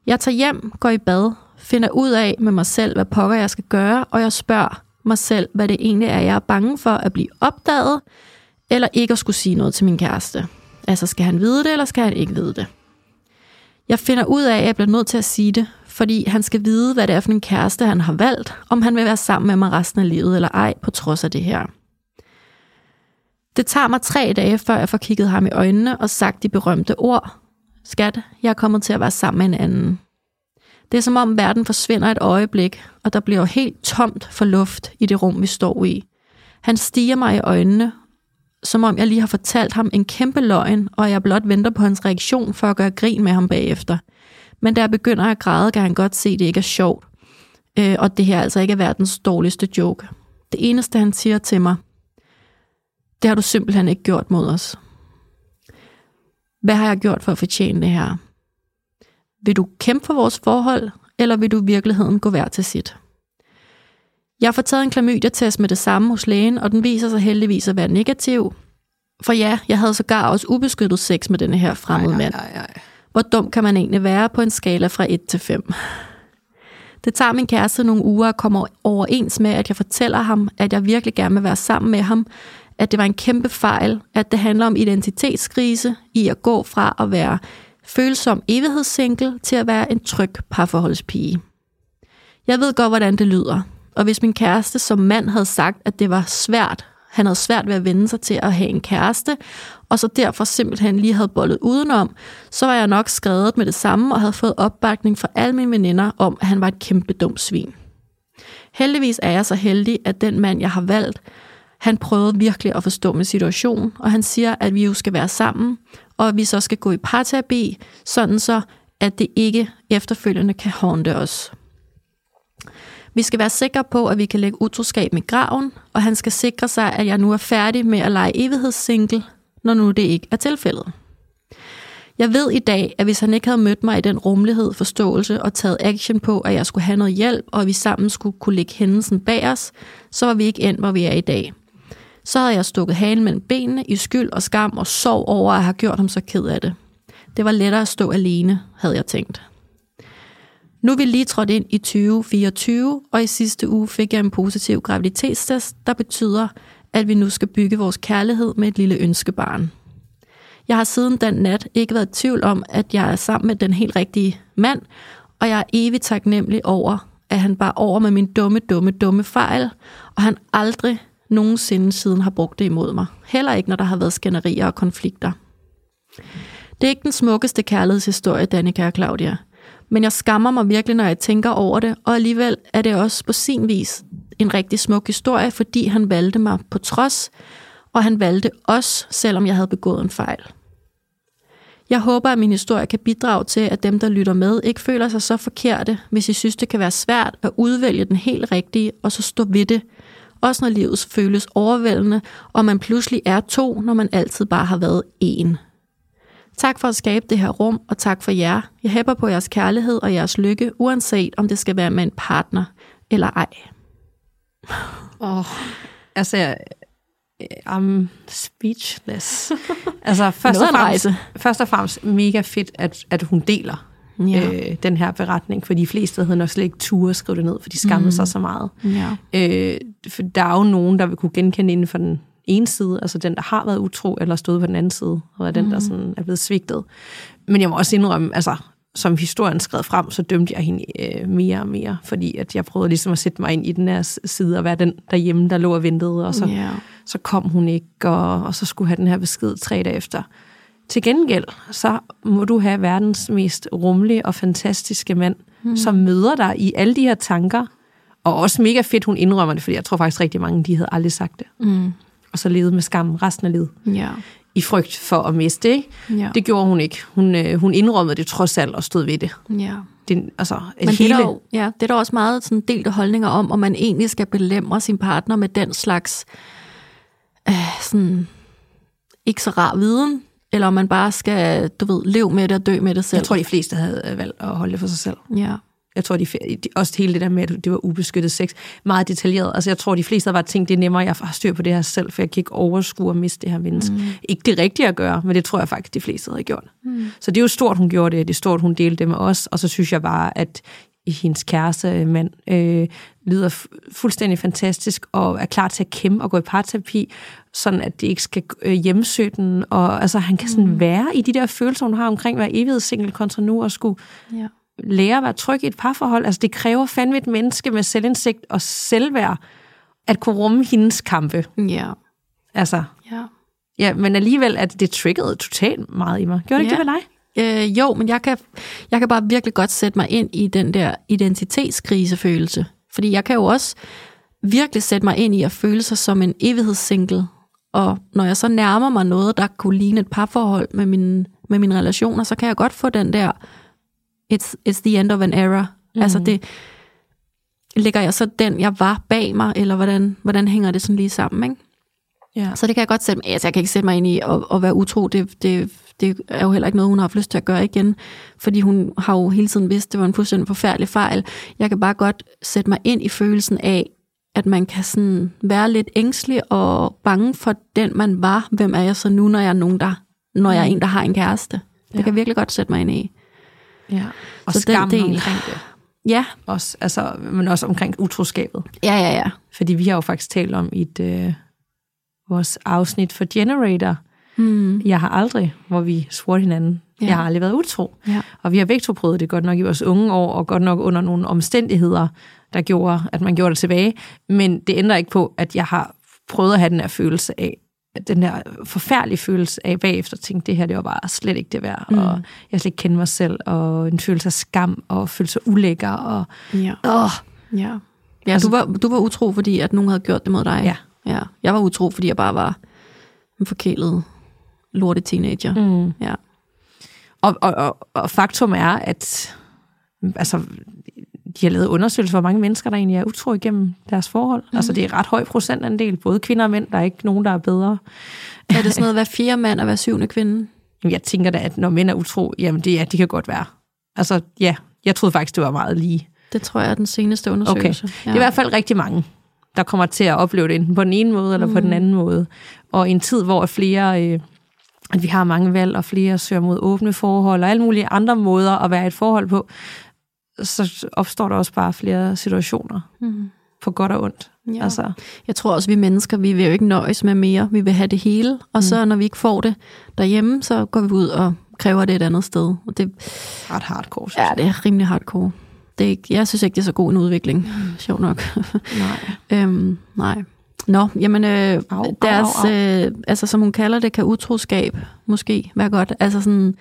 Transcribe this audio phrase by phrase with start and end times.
[0.07, 3.49] Jeg tager hjem, går i bad, finder ud af med mig selv, hvad pokker jeg
[3.49, 6.89] skal gøre, og jeg spørger mig selv, hvad det egentlig er, jeg er bange for
[6.89, 8.01] at blive opdaget,
[8.69, 10.47] eller ikke at skulle sige noget til min kæreste.
[10.87, 12.65] Altså, skal han vide det, eller skal han ikke vide det?
[13.89, 16.65] Jeg finder ud af, at jeg bliver nødt til at sige det, fordi han skal
[16.65, 19.47] vide, hvad det er for en kæreste, han har valgt, om han vil være sammen
[19.47, 21.65] med mig resten af livet eller ej, på trods af det her.
[23.55, 26.49] Det tager mig tre dage, før jeg får kigget ham i øjnene og sagt de
[26.49, 27.37] berømte ord.
[27.83, 29.99] Skat, jeg er kommet til at være sammen med en anden.
[30.91, 34.91] Det er som om verden forsvinder et øjeblik, og der bliver helt tomt for luft
[34.99, 36.03] i det rum, vi står i.
[36.61, 37.91] Han stiger mig i øjnene,
[38.63, 41.81] som om jeg lige har fortalt ham en kæmpe løgn, og jeg blot venter på
[41.81, 43.97] hans reaktion for at gøre grin med ham bagefter.
[44.61, 47.05] Men da jeg begynder at græde, kan han godt se, at det ikke er sjovt,
[47.79, 50.07] øh, og det her altså ikke er verdens dårligste joke.
[50.51, 51.75] Det eneste, han siger til mig,
[53.21, 54.79] det har du simpelthen ikke gjort mod os.
[56.61, 58.17] Hvad har jeg gjort for at fortjene det her?
[59.45, 60.89] Vil du kæmpe for vores forhold,
[61.19, 62.95] eller vil du i virkeligheden gå hver til sit?
[64.41, 67.67] Jeg får taget en klamydia-test med det samme hos lægen, og den viser sig heldigvis
[67.67, 68.53] at være negativ.
[69.21, 72.33] For ja, jeg havde sågar også ubeskyttet sex med denne her fremmede mand.
[73.11, 75.73] Hvor dum kan man egentlig være på en skala fra 1 til 5?
[77.03, 80.73] Det tager min kæreste nogle uger at komme overens med, at jeg fortæller ham, at
[80.73, 82.27] jeg virkelig gerne vil være sammen med ham,
[82.77, 86.95] at det var en kæmpe fejl, at det handler om identitetskrise i at gå fra
[86.99, 87.39] at være
[87.83, 91.39] følsom evighedssingle til at være en tryg parforholdspige.
[92.47, 93.61] Jeg ved godt, hvordan det lyder,
[93.99, 97.67] og hvis min kæreste som mand havde sagt, at det var svært, han havde svært
[97.67, 99.37] ved at vende sig til at have en kæreste,
[99.89, 102.15] og så derfor simpelthen lige havde bollet udenom,
[102.51, 105.71] så var jeg nok skrevet med det samme og havde fået opbakning fra alle mine
[105.71, 107.73] veninder om, at han var et kæmpe dumt svin.
[108.73, 111.21] Heldigvis er jeg så heldig, at den mand, jeg har valgt,
[111.79, 115.27] han prøvede virkelig at forstå min situation, og han siger, at vi jo skal være
[115.27, 115.77] sammen,
[116.17, 118.61] og at vi så skal gå i parterapi, sådan så,
[118.99, 121.51] at det ikke efterfølgende kan håndte os.
[123.19, 126.31] Vi skal være sikre på, at vi kan lægge utroskab med graven, og han skal
[126.31, 129.23] sikre sig, at jeg nu er færdig med at lege evighedssingle,
[129.63, 130.91] når nu det ikke er tilfældet.
[132.17, 135.43] Jeg ved i dag, at hvis han ikke havde mødt mig i den rummelighed, forståelse
[135.43, 138.39] og taget action på, at jeg skulle have noget hjælp, og at vi sammen skulle
[138.39, 139.71] kunne lægge hændelsen bag os,
[140.11, 141.53] så var vi ikke endt, hvor vi er i dag.
[142.25, 145.63] Så havde jeg stukket halen mellem benene i skyld og skam og sorg over at
[145.63, 146.73] have gjort ham så ked af det.
[147.37, 149.41] Det var lettere at stå alene, havde jeg tænkt.
[150.81, 154.31] Nu er vi lige trådt ind i 2024, og i sidste uge fik jeg en
[154.31, 156.47] positiv graviditetstest, der betyder,
[156.93, 159.71] at vi nu skal bygge vores kærlighed med et lille ønskebarn.
[160.67, 163.55] Jeg har siden den nat ikke været i tvivl om, at jeg er sammen med
[163.55, 164.81] den helt rigtige mand,
[165.41, 169.23] og jeg er evigt taknemmelig over, at han bare over med min dumme, dumme, dumme
[169.23, 169.69] fejl,
[170.15, 170.97] og han aldrig
[171.29, 173.05] nogensinde siden har brugt det imod mig.
[173.25, 175.31] Heller ikke, når der har været skænderier og konflikter.
[176.81, 179.37] Det er ikke den smukkeste kærlighedshistorie, Danica og Claudia.
[179.89, 183.25] Men jeg skammer mig virkelig, når jeg tænker over det, og alligevel er det også
[183.25, 184.03] på sin vis
[184.39, 187.31] en rigtig smuk historie, fordi han valgte mig på trods,
[187.93, 190.39] og han valgte os, selvom jeg havde begået en fejl.
[191.89, 195.09] Jeg håber, at min historie kan bidrage til, at dem, der lytter med, ikke føler
[195.09, 198.91] sig så forkerte, hvis I synes, det kan være svært at udvælge den helt rigtige,
[199.03, 199.81] og så stå ved det.
[200.41, 202.21] Også når livet føles overvældende,
[202.53, 205.68] og man pludselig er to, når man altid bare har været én.
[206.59, 208.61] Tak for at skabe det her rum, og tak for jer.
[208.83, 212.11] Jeg hæpper på jeres kærlighed og jeres lykke, uanset om det skal være med en
[212.17, 212.63] partner
[213.11, 213.45] eller ej.
[215.19, 215.45] Oh,
[216.15, 216.57] altså, jeg,
[217.67, 219.51] I'm speechless.
[220.01, 223.89] altså, først, og fremmest, først og fremmest mega fedt, at, at hun deler
[224.19, 224.69] ja.
[224.69, 227.45] øh, den her beretning, for de fleste havde nok slet ikke tur at skrive det
[227.45, 228.11] ned, for de skammede mm.
[228.11, 228.69] sig så meget.
[228.83, 229.15] Ja.
[229.33, 232.99] Øh, for der er jo nogen, der vil kunne genkende inden for den ene side,
[233.01, 235.65] altså den, der har været utro, eller stået på den anden side, og er den,
[235.65, 235.71] mm.
[235.71, 236.83] der sådan er blevet svigtet.
[237.47, 238.55] Men jeg må også indrømme, altså,
[238.95, 242.65] som historien skrev frem, så dømte jeg hende øh, mere og mere, fordi at jeg
[242.65, 245.57] prøvede ligesom at sætte mig ind i den her side, og være den derhjemme, der
[245.57, 246.73] lå og ventede, og så, yeah.
[247.05, 250.21] så kom hun ikke, og, og så skulle have den her besked tre dage efter.
[250.89, 255.77] Til gengæld, så må du have verdens mest rummelige og fantastiske mand, mm.
[255.77, 257.65] som møder dig i alle de her tanker,
[258.23, 260.89] og også mega fedt, hun indrømmer det, fordi jeg tror faktisk rigtig mange, de havde
[260.91, 261.47] aldrig sagt det.
[261.59, 261.93] Mm
[262.31, 263.69] og så levede med skam resten af livet.
[263.85, 264.09] Ja.
[264.55, 265.83] I frygt for at miste det.
[266.09, 266.29] Ja.
[266.35, 266.97] Det gjorde hun ikke.
[267.15, 269.35] Hun, øh, hun indrømmede det trods alt og stod ved det.
[269.49, 269.75] Ja.
[270.07, 271.13] det altså, Men hele...
[271.13, 273.75] det, er der, ja, det er der også meget sådan delte holdninger om, om man
[273.75, 276.25] egentlig skal belemre sin partner med den slags
[277.49, 278.27] øh, sådan,
[279.25, 282.65] ikke så rar viden, eller om man bare skal, du ved, leve med det og
[282.65, 283.17] dø med det selv.
[283.17, 285.17] Jeg tror, de fleste havde valgt at holde det for sig selv.
[285.35, 285.55] Ja.
[285.95, 286.25] Jeg tror, de,
[286.75, 288.49] også hele det der med, at det var ubeskyttet sex,
[288.85, 289.51] meget detaljeret.
[289.55, 291.53] Altså, jeg tror, de fleste havde bare tænkt, det er nemmere, at jeg har styr
[291.53, 293.95] på det her selv, for jeg kan ikke overskue at miste det her menneske.
[293.95, 294.01] Mm.
[294.29, 296.63] Ikke det rigtige at gøre, men det tror jeg faktisk, de fleste havde gjort.
[296.83, 297.05] Mm.
[297.19, 299.17] Så det er jo stort, hun gjorde det, det er stort, hun delte det med
[299.17, 300.61] os, og så synes jeg bare, at
[301.07, 302.87] hendes kæreste mand øh,
[303.25, 307.13] lyder fuldstændig fantastisk og er klar til at kæmpe og gå i parterapi,
[307.53, 309.65] sådan at det ikke skal øh, hjemsøge den.
[309.69, 310.79] Og altså, han kan sådan mm.
[310.79, 313.95] være i de der følelser, hun har omkring at være evighedssingle kontra nu og skulle
[314.33, 314.47] ja
[314.83, 316.25] lære at være tryg i et parforhold.
[316.25, 319.37] Altså, det kræver fandme et menneske med selvindsigt og selvværd,
[320.07, 321.45] at kunne rumme hendes kampe.
[321.57, 321.91] Ja.
[322.53, 322.83] Altså.
[323.11, 323.23] Ja.
[323.79, 326.41] Ja, men alligevel at det triggede totalt meget i mig.
[326.47, 326.77] Gjorde det ja.
[326.77, 327.07] ikke det ved dig?
[327.37, 328.37] Øh, jo, men jeg kan,
[328.91, 332.65] jeg kan bare virkelig godt sætte mig ind i den der identitetskrisefølelse.
[332.93, 333.75] Fordi jeg kan jo også
[334.43, 337.27] virkelig sætte mig ind i at føle sig som en evighedssingle.
[337.73, 341.59] Og når jeg så nærmer mig noget, der kunne ligne et parforhold med, min, med
[341.59, 343.31] mine relationer, så kan jeg godt få den der
[344.33, 345.65] it's, it's the end of an era.
[345.95, 346.01] Mm.
[346.01, 346.43] Altså det,
[347.75, 351.09] ligger jeg så den, jeg var bag mig, eller hvordan, hvordan hænger det sådan lige
[351.09, 351.61] sammen, ikke?
[352.35, 352.51] Ja.
[352.55, 354.19] Så det kan jeg godt sætte mig, altså jeg kan ikke sætte mig ind i
[354.19, 357.15] at, at være utro, det, det, det er jo heller ikke noget, hun har haft
[357.15, 357.95] lyst til at gøre igen,
[358.37, 361.25] fordi hun har jo hele tiden vidst, det var en fuldstændig forfærdelig fejl.
[361.59, 363.89] Jeg kan bare godt sætte mig ind i følelsen af,
[364.35, 368.47] at man kan sådan være lidt ængstelig og bange for den, man var.
[368.51, 370.01] Hvem er jeg så nu, når jeg er nogen, der,
[370.35, 370.71] når jeg er mm.
[370.71, 371.59] en, der har en kæreste?
[371.87, 371.97] Det ja.
[371.97, 373.11] kan jeg virkelig godt sætte mig ind i.
[373.91, 374.05] Ja,
[374.45, 375.03] og så skam del.
[375.03, 375.59] omkring det.
[376.09, 376.25] Ja.
[376.45, 378.63] Også, altså, men også omkring utroskabet.
[378.83, 379.29] Ja, ja, ja.
[379.53, 381.33] Fordi vi har jo faktisk talt om i et, øh,
[382.29, 383.95] vores afsnit for Generator.
[384.35, 384.81] Mm.
[384.85, 386.81] Jeg har aldrig, hvor vi spurgte hinanden.
[387.01, 387.05] Ja.
[387.05, 387.95] Jeg har aldrig været utro.
[388.07, 388.21] Ja.
[388.43, 390.63] Og vi har begge to prøvet det godt nok i vores unge år, og godt
[390.63, 392.07] nok under nogle omstændigheder,
[392.53, 393.93] der gjorde, at man gjorde det tilbage.
[394.29, 395.95] Men det ændrer ikke på, at jeg har
[396.29, 397.57] prøvet at have den her følelse af,
[398.07, 401.49] den der forfærdelige følelse af bagefter at tænke, det her det var bare slet ikke
[401.51, 401.97] det værd, mm.
[401.97, 405.47] og jeg slet ikke kende mig selv, og en følelse af skam, og følelse sig
[405.47, 406.73] ulækker, og Ja.
[406.83, 407.09] åh,
[407.53, 407.79] Ja,
[408.27, 410.61] ja altså, du, var, du var utro, fordi at nogen havde gjort det mod dig.
[410.63, 410.75] Ja.
[411.13, 411.19] ja.
[411.43, 412.57] Jeg var utro, fordi jeg bare var
[413.39, 414.03] en forkælet
[414.73, 415.53] lorte teenager.
[415.53, 415.93] Mm.
[416.01, 416.15] Ja.
[417.21, 419.35] Og, og, og, og faktum er, at
[420.15, 420.41] altså,
[421.41, 424.43] de har lavet undersøgelser, hvor mange mennesker, der egentlig er utro igennem deres forhold.
[424.51, 424.57] Mm.
[424.57, 426.67] Altså, det er ret høj procentandel, både kvinder og mænd.
[426.71, 427.77] Der er ikke nogen, der er bedre.
[428.49, 430.47] Er det sådan noget, hver fire mand og hver syvende kvinde?
[430.83, 433.45] Jeg tænker da, at når mænd er utro, jamen det, ja, det kan godt være.
[433.95, 434.55] Altså, ja,
[434.85, 436.07] jeg troede faktisk, det var meget lige.
[436.33, 437.39] Det tror jeg er den seneste Okay.
[437.39, 437.87] undersøgelse.
[437.87, 439.05] Det er i hvert fald rigtig mange,
[439.55, 441.53] der kommer til at opleve det enten på den ene måde eller mm.
[441.53, 442.25] på den anden måde.
[442.71, 444.19] Og i en tid, hvor flere, øh,
[444.93, 448.15] at vi har mange valg, og flere søger mod åbne forhold, og alle mulige andre
[448.15, 449.47] måder at være i et forhold på,
[450.43, 453.29] så opstår der også bare flere situationer, Mm.
[453.63, 454.31] på godt og ondt.
[454.55, 454.63] Ja.
[454.63, 454.91] Altså,
[455.27, 457.47] Jeg tror også, vi mennesker, vi vil jo ikke nøjes med mere.
[457.51, 459.55] Vi vil have det hele, og så når vi ikke får det
[459.97, 462.55] derhjemme, så går vi ud og kræver det et andet sted.
[462.67, 462.91] Og det,
[463.51, 465.31] ret hardcore, synes ja, det er rimelig hardcore.
[465.77, 467.47] Det er ikke, jeg synes ikke, det er så god en udvikling.
[467.77, 468.21] Sjov nok.
[468.79, 469.15] Nej.
[469.43, 470.23] øhm, nej.
[470.67, 474.77] Nå, jamen, øh, Au, au, deres, au, øh, altså som hun kalder det, kan utroskab
[475.05, 475.93] måske være godt.
[475.99, 476.55] Altså sådan,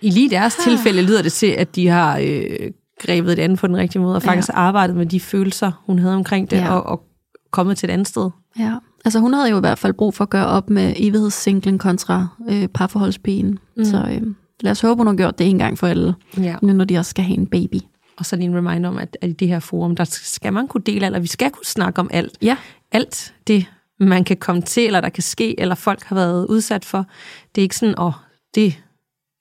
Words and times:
I 0.00 0.10
lige 0.10 0.30
deres 0.30 0.54
tilfælde 0.64 1.02
lyder 1.02 1.22
det 1.22 1.32
til, 1.32 1.46
at 1.46 1.76
de 1.76 1.88
har 1.88 2.18
øh, 2.22 2.70
grebet 2.98 3.36
det 3.36 3.42
andet 3.42 3.58
på 3.58 3.66
den 3.66 3.76
rigtige 3.76 4.02
måde, 4.02 4.16
og 4.16 4.22
faktisk 4.22 4.48
Ja. 4.48 4.54
arbejdet 4.58 4.96
med 4.96 5.06
de 5.06 5.20
følelser, 5.20 5.82
hun 5.86 5.98
havde 5.98 6.14
omkring 6.14 6.50
det, 6.50 6.56
Ja. 6.56 6.72
og, 6.74 6.86
og 6.86 7.02
kommet 7.50 7.78
til 7.78 7.88
et 7.90 7.92
andet 7.92 8.08
sted. 8.08 8.30
ja. 8.58 8.74
Altså 9.04 9.18
hun 9.18 9.32
havde 9.34 9.50
jo 9.50 9.56
i 9.56 9.60
hvert 9.60 9.78
fald 9.78 9.92
brug 9.92 10.14
for 10.14 10.24
at 10.24 10.30
gøre 10.30 10.46
op 10.46 10.70
med 10.70 10.92
evighedssinglen 10.96 11.78
kontra 11.78 12.26
øh, 12.48 12.68
parforholdspigen. 12.68 13.58
Mm. 13.76 13.84
Så 13.84 13.96
øh, 14.10 14.22
lad 14.60 14.72
os 14.72 14.80
håbe, 14.80 15.00
hun 15.00 15.06
har 15.06 15.14
gjort 15.14 15.38
det 15.38 15.48
en 15.50 15.58
gang 15.58 15.78
for 15.78 15.86
alle, 15.86 16.14
Ja. 16.38 16.54
nu 16.62 16.72
når 16.72 16.84
de 16.84 16.98
også 16.98 17.10
skal 17.10 17.24
have 17.24 17.38
en 17.38 17.46
baby. 17.46 17.74
Og 18.18 18.26
så 18.26 18.36
lige 18.36 18.46
en 18.48 18.56
reminder 18.56 18.88
om, 18.88 18.98
at, 18.98 19.16
at 19.22 19.28
i 19.28 19.32
det 19.32 19.48
her 19.48 19.60
forum, 19.60 19.96
der 19.96 20.04
skal 20.04 20.52
man 20.52 20.68
kunne 20.68 20.80
dele 20.86 20.96
alt, 20.96 21.04
eller 21.06 21.20
vi 21.20 21.26
skal 21.26 21.50
kunne 21.50 21.64
snakke 21.66 22.00
om 22.00 22.10
alt. 22.12 22.38
Ja, 22.42 22.56
Alt 22.92 23.34
det, 23.46 23.66
man 24.00 24.24
kan 24.24 24.36
komme 24.36 24.62
til, 24.62 24.86
eller 24.86 25.00
der 25.00 25.08
kan 25.08 25.22
ske, 25.22 25.60
eller 25.60 25.74
folk 25.74 26.02
har 26.04 26.16
været 26.16 26.46
udsat 26.46 26.84
for. 26.84 27.06
Det 27.54 27.60
er 27.60 27.62
ikke 27.62 27.76
sådan, 27.76 27.94
åh, 27.98 28.12
det... 28.54 28.78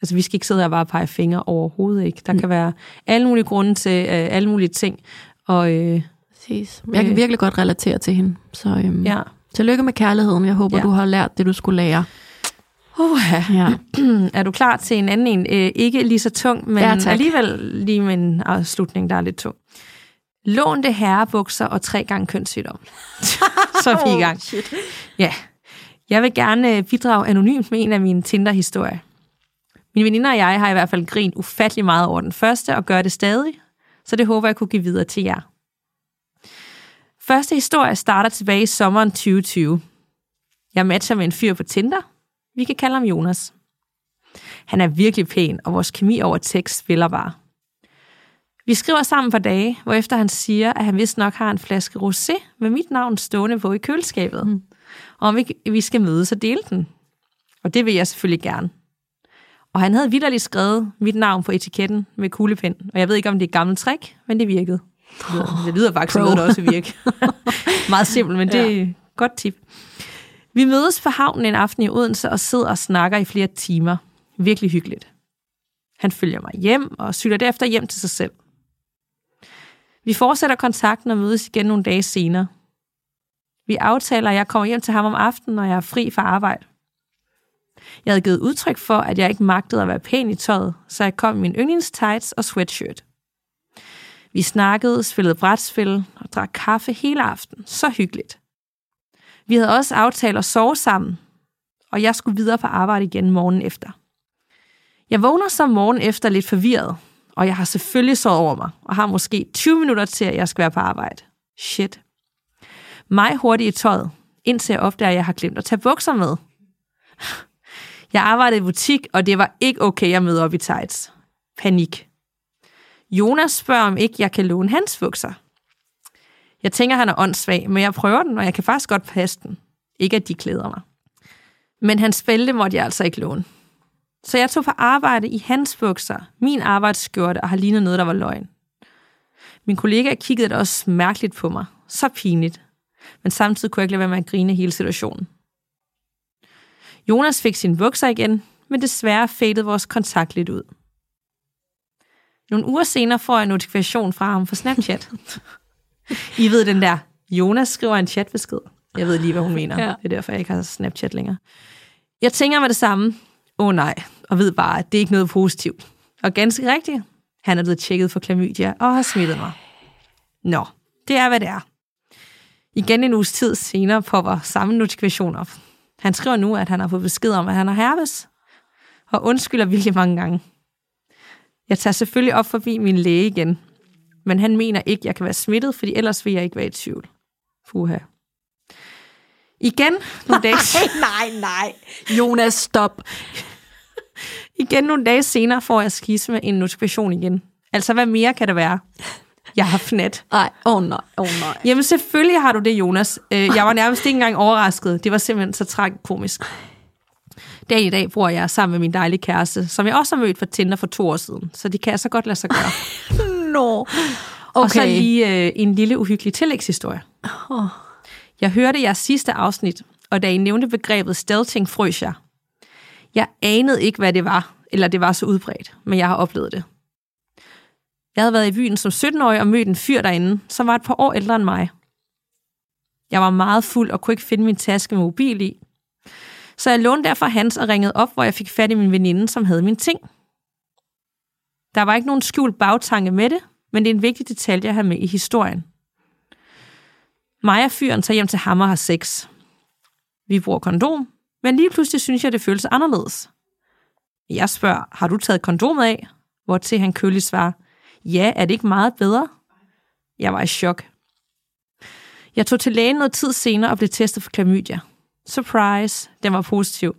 Altså, 0.02 0.16
vi 0.16 0.22
skal 0.22 0.36
ikke 0.36 0.48
sidde 0.48 0.60
her 0.60 0.66
og 0.66 0.72
bare 0.72 0.86
pege 0.86 1.08
fingre 1.08 1.44
overhovedet 1.46 2.04
ikke. 2.04 2.22
Der 2.26 2.34
mm. 2.34 2.40
kan 2.40 2.50
være 2.50 2.74
alle 3.08 3.28
mulige 3.28 3.44
grunde 3.46 3.74
til 3.76 4.06
øh, 4.06 4.06
alle 4.10 4.50
mulige 4.50 4.68
ting. 4.70 5.00
Og 5.48 5.72
øh, 5.74 6.02
præcis. 6.34 6.84
Jeg 6.94 7.02
kan 7.04 7.12
Øh. 7.12 7.18
virkelig 7.18 7.40
godt 7.40 7.58
relatere 7.58 7.98
til 7.98 8.14
hende. 8.14 8.36
Så 8.54 8.70
øhm, 8.70 9.04
ja, 9.04 9.22
tillykke 9.54 9.84
med 9.84 9.94
kærligheden. 9.94 10.46
Jeg 10.46 10.54
håber, 10.54 10.78
Ja. 10.78 10.84
du 10.84 10.90
har 10.90 11.06
lært 11.06 11.38
det, 11.38 11.46
du 11.46 11.54
skulle 11.54 11.76
lære. 11.76 12.04
uh, 13.00 13.56
Ja. 13.56 13.68
er 14.40 14.44
du 14.44 14.52
klar 14.52 14.78
til 14.78 14.98
en 14.98 15.10
anden 15.10 15.28
en? 15.28 15.40
Øh, 15.50 15.72
ikke 15.76 16.04
lige 16.04 16.20
så 16.20 16.30
tung, 16.30 16.70
men 16.70 16.84
Ja, 16.84 16.96
tak. 17.00 17.12
alligevel 17.12 17.60
lige 17.74 18.02
med 18.02 18.14
en 18.14 18.42
afslutning, 18.42 19.10
der 19.10 19.16
er 19.16 19.22
lidt 19.22 19.36
tung. 19.38 19.56
Lånte 20.46 20.92
herrebukser 20.92 21.66
og 21.66 21.82
tre 21.82 22.04
gange 22.04 22.28
kønssygdom. 22.28 22.80
så 23.84 23.90
er 23.92 24.10
vi 24.12 24.18
i 24.18 24.22
gang. 24.22 24.42
shit. 24.42 24.74
Ja. 25.20 25.34
Jeg 26.10 26.22
vil 26.22 26.34
gerne 26.34 26.78
øh, 26.78 26.84
bidrage 26.84 27.28
anonymt 27.28 27.72
med 27.72 27.84
en 27.84 27.94
af 27.94 28.02
mine 28.02 28.22
Tinder-historier. 28.22 28.98
Mine 29.98 30.06
veninder 30.06 30.32
og 30.32 30.38
jeg 30.38 30.60
har 30.60 30.70
i 30.70 30.74
hvert 30.74 30.90
fald 30.90 31.06
grint 31.06 31.36
ufattelig 31.36 31.86
meget 31.86 32.08
over 32.08 32.22
den 32.22 32.32
første, 32.32 32.76
og 32.76 32.86
gør 32.86 33.02
det 33.02 33.12
stadig, 33.12 33.54
så 34.06 34.16
det 34.16 34.28
håber 34.28 34.48
jeg 34.48 34.56
kunne 34.56 34.68
give 34.68 34.84
videre 34.84 35.04
til 35.04 35.24
jer. 35.24 35.52
Første 37.22 37.56
historie 37.56 37.96
starter 37.96 38.30
tilbage 38.30 38.62
i 38.62 38.66
sommeren 38.66 39.12
2020. 39.12 39.82
Jeg 40.76 40.86
matcher 40.86 41.16
med 41.16 41.26
en 41.26 41.32
fyr 41.32 41.54
på 41.54 41.64
Tinder. 41.64 42.02
Vi 42.56 42.64
kan 42.64 42.76
kalde 42.76 42.94
ham 42.94 43.04
Jonas. 43.04 43.54
Han 44.66 44.82
er 44.82 44.88
virkelig 44.88 45.28
pæn, 45.28 45.60
og 45.64 45.74
vores 45.74 45.92
kemi 45.92 46.22
over 46.22 46.38
tekst 46.38 46.78
spiller 46.78 47.08
bare. 47.08 47.32
Vi 48.66 48.74
skriver 48.74 49.04
sammen 49.04 49.32
for 49.32 49.40
dage, 49.40 49.80
hvorefter 49.84 50.18
han 50.18 50.30
siger, 50.30 50.74
at 50.74 50.86
han 50.86 50.98
vist 50.98 51.18
nok 51.18 51.34
har 51.34 51.52
en 51.52 51.60
flaske 51.60 52.00
rosé 52.00 52.44
med 52.60 52.70
mit 52.70 52.92
navn 52.92 53.18
stående 53.18 53.60
på 53.60 53.74
i 53.74 53.78
køleskabet. 53.78 54.48
Mm. 54.48 54.62
Og 55.20 55.28
om 55.28 55.36
vi, 55.36 55.46
vi 55.72 55.82
skal 55.82 56.02
mødes 56.02 56.32
og 56.32 56.42
dele 56.42 56.62
den. 56.70 56.88
Og 57.64 57.74
det 57.74 57.86
vil 57.86 57.94
jeg 57.94 58.08
selvfølgelig 58.08 58.42
gerne. 58.42 58.70
Og 59.74 59.82
han 59.82 59.94
havde 59.94 60.12
vidderligt 60.12 60.42
skrevet 60.44 60.92
mit 61.00 61.16
navn 61.16 61.44
på 61.44 61.52
etiketten 61.52 62.06
med 62.16 62.30
kuglepen. 62.30 62.76
Og 62.94 63.00
jeg 63.00 63.08
ved 63.08 63.16
ikke, 63.16 63.30
om 63.30 63.40
det 63.40 63.46
er 63.46 63.48
et 63.48 63.54
gammelt 63.54 63.80
trick, 63.80 64.18
men 64.28 64.40
det 64.40 64.48
virkede. 64.48 64.80
Det 65.18 65.34
lyder, 65.34 65.64
det 65.66 65.74
lyder 65.74 65.92
faktisk 65.92 66.20
noget, 66.20 66.38
der 66.38 66.44
også 66.44 66.62
virke. 66.62 66.94
Meget 67.90 68.08
simpelt, 68.08 68.38
men 68.38 68.48
det 68.48 68.62
er 68.62 68.82
et 68.82 68.94
godt 69.16 69.38
tip. 69.38 69.56
Vi 70.54 70.66
mødes 70.66 71.02
på 71.02 71.10
havnen 71.10 71.46
en 71.46 71.56
aften 71.56 71.84
i 71.84 71.90
Odense 71.90 72.30
og 72.30 72.40
sidder 72.40 72.70
og 72.70 72.78
snakker 72.78 73.18
i 73.18 73.26
flere 73.26 73.48
timer. 73.48 73.98
Virkelig 74.38 74.72
hyggeligt. 74.72 75.08
Han 76.00 76.12
følger 76.12 76.42
mig 76.42 76.52
hjem 76.54 77.00
og 77.00 77.16
cykler 77.16 77.38
derefter 77.38 77.66
hjem 77.66 77.88
til 77.88 78.02
sig 78.02 78.10
selv. 78.10 78.32
Vi 80.06 80.14
fortsætter 80.14 80.56
kontakten 80.56 81.12
og 81.12 81.18
mødes 81.18 81.48
igen 81.48 81.66
nogle 81.66 81.84
dage 81.84 82.04
senere. 82.04 82.48
Vi 83.68 83.76
aftaler, 83.76 84.30
at 84.30 84.36
jeg 84.36 84.48
kommer 84.48 84.66
hjem 84.66 84.82
til 84.82 84.94
ham 84.94 85.06
om 85.06 85.16
aftenen, 85.16 85.56
når 85.56 85.64
jeg 85.64 85.76
er 85.76 85.82
fri 85.82 86.10
fra 86.10 86.22
arbejde. 86.22 86.66
Jeg 88.06 88.12
havde 88.12 88.22
givet 88.22 88.40
udtryk 88.40 88.78
for, 88.78 88.98
at 88.98 89.18
jeg 89.18 89.30
ikke 89.30 89.44
magtede 89.44 89.82
at 89.82 89.88
være 89.88 90.00
pæn 90.00 90.30
i 90.30 90.36
tøjet, 90.36 90.74
så 90.88 91.04
jeg 91.04 91.18
kom 91.18 91.38
i 91.38 91.40
min 91.40 91.56
yndlingstights 91.56 92.32
og 92.32 92.46
sweatshirt. 92.46 93.04
Vi 94.34 94.42
snakkede, 94.42 95.04
spillede 95.04 95.36
brætspil 95.36 96.04
og 96.16 96.34
drak 96.34 96.50
kaffe 96.54 96.94
hele 96.94 97.24
aften. 97.24 97.64
Så 97.66 97.90
hyggeligt. 97.90 98.40
Vi 99.46 99.56
havde 99.56 99.78
også 99.78 99.96
aftalt 99.96 100.38
at 100.38 100.46
sove 100.46 100.76
sammen, 100.76 101.20
og 101.92 102.02
jeg 102.02 102.16
skulle 102.16 102.38
videre 102.38 102.58
på 102.58 102.68
arbejde 102.68 103.06
igen 103.06 103.32
morgen 103.32 103.62
efter. 103.62 103.90
Jeg 105.10 105.22
vågner 105.22 105.48
så 105.50 105.66
morgen 105.66 106.02
efter 106.02 106.30
lidt 106.30 106.48
forvirret, 106.48 106.98
og 107.36 107.46
jeg 107.46 107.56
har 107.56 107.66
selvfølgelig 107.66 108.18
sovet 108.18 108.38
over 108.38 108.56
mig, 108.56 108.70
og 108.82 108.96
har 108.96 109.06
måske 109.06 109.46
20 109.54 109.80
minutter 109.80 110.06
til, 110.06 110.26
at 110.26 110.36
jeg 110.36 110.48
skal 110.48 110.62
være 110.62 110.72
på 110.72 110.80
arbejde. 110.80 111.24
Shit. 111.60 112.02
Mig 113.10 113.36
hurtigt 113.36 113.76
i 113.76 113.80
tøjet, 113.80 114.12
indtil 114.44 114.74
jeg 114.74 114.82
opdager, 114.82 115.10
at 115.10 115.16
jeg 115.16 115.26
har 115.26 115.34
glemt 115.34 115.58
at 115.58 115.66
tage 115.66 115.80
bukser 115.80 116.14
med. 116.14 116.36
Jeg 118.14 118.24
arbejdede 118.24 118.58
i 118.58 118.64
butik, 118.64 119.08
og 119.14 119.26
det 119.26 119.38
var 119.38 119.56
ikke 119.60 119.82
okay 119.82 120.16
at 120.16 120.24
møde 120.24 120.44
op 120.44 120.54
i 120.54 120.58
tights. 120.58 121.14
Panik. 121.58 122.08
Jonas 123.12 123.52
spørger, 123.52 123.84
om 123.84 123.98
ikke 123.98 124.16
jeg 124.20 124.32
kan 124.32 124.46
låne 124.46 124.70
hans 124.70 124.98
bukser. 124.98 125.34
Jeg 126.64 126.72
tænker, 126.72 126.96
han 126.96 127.10
er 127.10 127.14
åndssvag, 127.18 127.70
men 127.70 127.84
jeg 127.84 127.94
prøver 127.94 128.24
den, 128.24 128.38
og 128.38 128.46
jeg 128.46 128.54
kan 128.54 128.64
faktisk 128.64 128.90
godt 128.90 129.04
passe 129.04 129.40
den. 129.44 129.58
Ikke, 130.00 130.16
at 130.16 130.28
de 130.28 130.34
klæder 130.34 130.70
mig. 130.70 130.82
Men 131.82 132.00
hans 132.00 132.24
bælte 132.24 132.54
måtte 132.54 132.78
jeg 132.78 132.86
altså 132.86 133.04
ikke 133.04 133.20
låne. 133.20 133.44
Så 134.24 134.38
jeg 134.38 134.50
tog 134.50 134.64
på 134.64 134.72
arbejde 134.78 135.28
i 135.28 135.38
hans 135.38 135.76
bukser, 135.76 136.20
min 136.42 136.62
arbejdsskjorte 136.62 137.42
og 137.42 137.50
har 137.50 137.58
lignet 137.58 137.84
noget, 137.84 138.00
der 138.00 138.06
var 138.06 138.14
løgn. 138.14 138.50
Min 139.66 139.76
kollega 139.76 140.16
kiggede 140.16 140.50
da 140.50 140.58
også 140.58 140.90
mærkeligt 140.90 141.36
på 141.36 141.50
mig. 141.50 141.66
Så 141.88 142.10
pinligt. 142.10 142.62
Men 143.24 143.32
samtidig 143.32 143.72
kunne 143.72 143.82
jeg 143.82 143.86
ikke 143.86 143.92
lade 143.92 144.00
være 144.00 144.10
med 144.10 144.18
at 144.18 144.26
grine 144.26 144.56
hele 144.56 144.72
situationen. 144.72 145.28
Jonas 147.10 147.42
fik 147.42 147.56
sine 147.56 147.78
bukser 147.78 148.08
igen, 148.08 148.44
men 148.70 148.82
desværre 148.82 149.28
fadede 149.28 149.66
vores 149.66 149.86
kontakt 149.86 150.36
lidt 150.36 150.50
ud. 150.50 150.64
Nogle 152.52 152.66
uger 152.66 152.84
senere 152.84 153.20
får 153.20 153.36
jeg 153.36 153.44
en 153.44 153.50
notifikation 153.50 154.14
fra 154.14 154.26
ham 154.26 154.46
på 154.46 154.56
Snapchat. 154.56 155.10
I 156.44 156.48
ved 156.48 156.66
den 156.66 156.82
der, 156.82 156.98
Jonas 157.30 157.70
skriver 157.70 157.96
en 157.96 158.08
chatbesked. 158.08 158.60
Jeg 158.98 159.08
ved 159.08 159.20
lige, 159.20 159.34
hvad 159.34 159.42
hun 159.42 159.54
mener. 159.54 159.84
Ja. 159.84 159.88
Det 159.88 160.06
er 160.06 160.10
derfor, 160.10 160.32
jeg 160.32 160.40
ikke 160.40 160.52
har 160.52 160.62
Snapchat 160.62 161.14
længere. 161.14 161.38
Jeg 162.22 162.34
tænker 162.34 162.60
med 162.60 162.70
det 162.70 162.76
samme. 162.76 163.16
Åh 163.60 163.68
oh, 163.68 163.76
nej, 163.76 163.96
og 164.30 164.38
ved 164.38 164.52
bare, 164.52 164.80
at 164.80 164.92
det 164.92 164.98
er 164.98 165.00
ikke 165.00 165.12
noget 165.12 165.30
positivt. 165.30 165.88
Og 166.24 166.34
ganske 166.34 166.74
rigtigt, 166.74 167.04
han 167.44 167.58
er 167.58 167.64
blevet 167.64 167.80
tjekket 167.80 168.12
for 168.12 168.20
klamydia 168.20 168.74
og 168.80 168.96
har 168.96 169.02
smittet 169.02 169.38
mig. 169.38 169.52
Nå, 170.44 170.66
det 171.08 171.16
er, 171.16 171.30
hvad 171.30 171.40
det 171.40 171.48
er. 171.48 171.60
Igen 172.76 173.04
en 173.04 173.14
uges 173.14 173.32
tid 173.32 173.56
senere 173.56 174.02
popper 174.02 174.40
samme 174.44 174.78
notifikation 174.78 175.36
op. 175.36 175.50
Han 176.00 176.14
skriver 176.14 176.36
nu, 176.36 176.56
at 176.56 176.70
han 176.70 176.80
har 176.80 176.88
fået 176.88 177.02
besked 177.02 177.32
om, 177.32 177.48
at 177.48 177.56
han 177.56 177.68
har 177.68 177.74
herpes, 177.74 178.28
og 179.12 179.24
undskylder 179.24 179.66
virkelig 179.66 179.94
mange 179.94 180.16
gange. 180.16 180.42
Jeg 181.70 181.80
tager 181.80 181.92
selvfølgelig 181.92 182.36
op 182.36 182.46
forbi 182.46 182.78
min 182.78 182.98
læge 182.98 183.28
igen, 183.28 183.60
men 184.26 184.40
han 184.40 184.58
mener 184.58 184.82
ikke, 184.86 185.02
jeg 185.08 185.16
kan 185.16 185.24
være 185.24 185.34
smittet, 185.34 185.76
fordi 185.76 185.94
ellers 185.96 186.26
vil 186.26 186.34
jeg 186.34 186.44
ikke 186.44 186.56
være 186.56 186.66
i 186.66 186.70
tvivl. 186.70 187.08
Fuha. 187.68 187.98
Igen 189.60 189.94
nogle 190.28 190.44
dage, 190.44 190.56
nej, 191.00 191.40
nej. 191.40 191.74
Jonas, 192.18 192.54
stop. 192.54 193.02
igen 194.60 194.84
nogle 194.84 195.04
dage 195.04 195.24
senere 195.24 195.62
får 195.62 195.82
jeg 195.82 195.92
skisme 195.92 196.46
en 196.46 196.56
notifikation 196.56 197.14
igen. 197.14 197.44
Altså, 197.74 197.94
hvad 197.94 198.06
mere 198.06 198.34
kan 198.34 198.48
det 198.48 198.56
være? 198.56 198.80
Jeg 199.58 199.68
har 199.68 199.78
fnat. 199.78 200.24
Nej, 200.32 200.50
åh 200.66 200.76
oh, 200.76 200.84
nej, 200.84 201.00
åh 201.18 201.22
oh, 201.24 201.30
nej. 201.42 201.58
Jamen 201.66 201.84
selvfølgelig 201.84 202.42
har 202.42 202.52
du 202.52 202.60
det, 202.60 202.72
Jonas. 202.72 203.20
Øh, 203.32 203.50
Jeg 203.56 203.66
var 203.66 203.74
nærmest 203.74 204.06
ikke 204.06 204.16
engang 204.18 204.38
overrasket. 204.38 205.04
Det 205.04 205.12
var 205.12 205.18
simpelthen 205.18 205.54
så 205.54 205.66
tragikomisk. 205.66 206.42
Dag 207.70 207.82
i 207.82 207.90
dag 207.90 208.12
bor 208.12 208.30
jeg 208.30 208.50
sammen 208.50 208.72
med 208.72 208.80
min 208.80 208.94
dejlige 208.94 209.20
kæreste, 209.22 209.68
som 209.68 209.88
jeg 209.88 209.96
også 209.96 210.16
har 210.16 210.24
mødt 210.24 210.38
for 210.38 210.46
Tinder 210.46 210.76
for 210.76 210.88
to 210.88 211.10
år 211.10 211.18
siden. 211.18 211.52
Så 211.54 211.70
det 211.70 211.82
kan 211.82 211.92
jeg 211.92 212.00
så 212.00 212.10
godt 212.10 212.26
lade 212.26 212.36
sig 212.40 212.50
gøre. 212.50 212.72
Nå. 213.54 213.80
Okay. 213.80 213.90
Og 214.54 214.72
så 214.72 214.86
lige 214.86 215.46
øh, 215.46 215.52
en 215.56 215.76
lille 215.76 215.98
uhyggelig 215.98 216.34
tillægshistorie. 216.34 217.02
Oh. 217.50 217.64
Jeg 218.42 218.50
hørte 218.52 218.82
jeres 218.82 218.98
sidste 218.98 219.34
afsnit, 219.34 219.82
og 220.10 220.22
da 220.22 220.32
I 220.32 220.38
nævnte 220.38 220.68
begrebet 220.68 221.16
stealthing, 221.16 221.70
frøs 221.70 222.02
jeg. 222.02 222.14
Jeg 223.16 223.28
anede 223.42 223.84
ikke, 223.84 223.98
hvad 223.98 224.14
det 224.14 224.26
var, 224.26 224.54
eller 224.72 224.88
det 224.88 225.02
var 225.02 225.12
så 225.12 225.26
udbredt, 225.26 225.74
men 225.86 226.00
jeg 226.00 226.08
har 226.08 226.16
oplevet 226.16 226.52
det. 226.52 226.64
Jeg 228.18 228.24
havde 228.24 228.34
været 228.34 228.48
i 228.48 228.52
byen 228.52 228.78
som 228.78 228.90
17-årig 228.90 229.40
og 229.40 229.48
mødt 229.48 229.68
en 229.68 229.76
fyr 229.76 230.02
derinde, 230.02 230.40
som 230.50 230.68
var 230.68 230.76
et 230.76 230.82
par 230.82 230.96
år 231.02 231.14
ældre 231.14 231.36
end 231.36 231.44
mig. 231.44 231.70
Jeg 233.12 233.22
var 233.22 233.30
meget 233.30 233.64
fuld 233.64 233.92
og 233.92 234.02
kunne 234.02 234.12
ikke 234.12 234.24
finde 234.24 234.44
min 234.44 234.56
taske 234.56 234.96
med 234.96 235.04
mobil 235.04 235.42
i. 235.42 235.62
Så 236.58 236.70
jeg 236.70 236.80
lånte 236.80 237.10
derfor 237.10 237.26
hans 237.26 237.58
og 237.58 237.68
ringede 237.68 237.92
op, 237.96 238.14
hvor 238.14 238.24
jeg 238.24 238.34
fik 238.34 238.50
fat 238.50 238.72
i 238.72 238.76
min 238.76 238.92
veninde, 238.92 239.28
som 239.28 239.46
havde 239.46 239.62
min 239.62 239.76
ting. 239.76 240.00
Der 241.76 241.82
var 241.82 241.96
ikke 241.96 242.08
nogen 242.08 242.22
skjult 242.22 242.58
bagtanke 242.60 243.12
med 243.12 243.30
det, 243.30 243.40
men 243.74 243.86
det 243.86 243.90
er 243.92 243.96
en 243.96 244.02
vigtig 244.02 244.28
detalje 244.28 244.70
at 244.70 244.74
have 244.74 244.88
med 244.88 244.98
i 244.98 245.08
historien. 245.08 245.64
Mig 247.44 247.66
og 247.66 247.72
fyren 247.72 248.02
tager 248.02 248.16
hjem 248.16 248.28
til 248.28 248.40
ham 248.40 248.62
og 248.62 248.68
har 248.68 248.76
sex. 248.76 249.28
Vi 250.28 250.40
bruger 250.40 250.60
kondom, 250.60 251.08
men 251.44 251.56
lige 251.56 251.70
pludselig 251.70 252.02
synes 252.02 252.24
jeg, 252.24 252.32
det 252.32 252.42
føles 252.42 252.66
anderledes. 252.66 253.30
Jeg 254.30 254.50
spørger, 254.50 254.84
har 254.92 255.08
du 255.08 255.18
taget 255.18 255.42
kondomet 255.42 255.84
af? 255.84 256.08
Hvor 256.46 256.58
til 256.58 256.80
han 256.80 256.94
køligt 256.94 257.24
svarer, 257.24 257.52
ja, 258.06 258.34
er 258.36 258.46
det 258.46 258.54
ikke 258.54 258.68
meget 258.68 258.94
bedre? 258.96 259.28
Jeg 260.20 260.34
var 260.34 260.42
i 260.42 260.48
chok. 260.48 260.84
Jeg 262.36 262.46
tog 262.46 262.60
til 262.60 262.72
lægen 262.72 262.96
noget 262.96 263.12
tid 263.12 263.34
senere 263.34 263.72
og 263.72 263.78
blev 263.78 263.90
testet 263.90 264.24
for 264.24 264.30
klamydia. 264.30 264.80
Surprise, 265.28 266.10
den 266.24 266.34
var 266.34 266.42
positiv. 266.42 266.96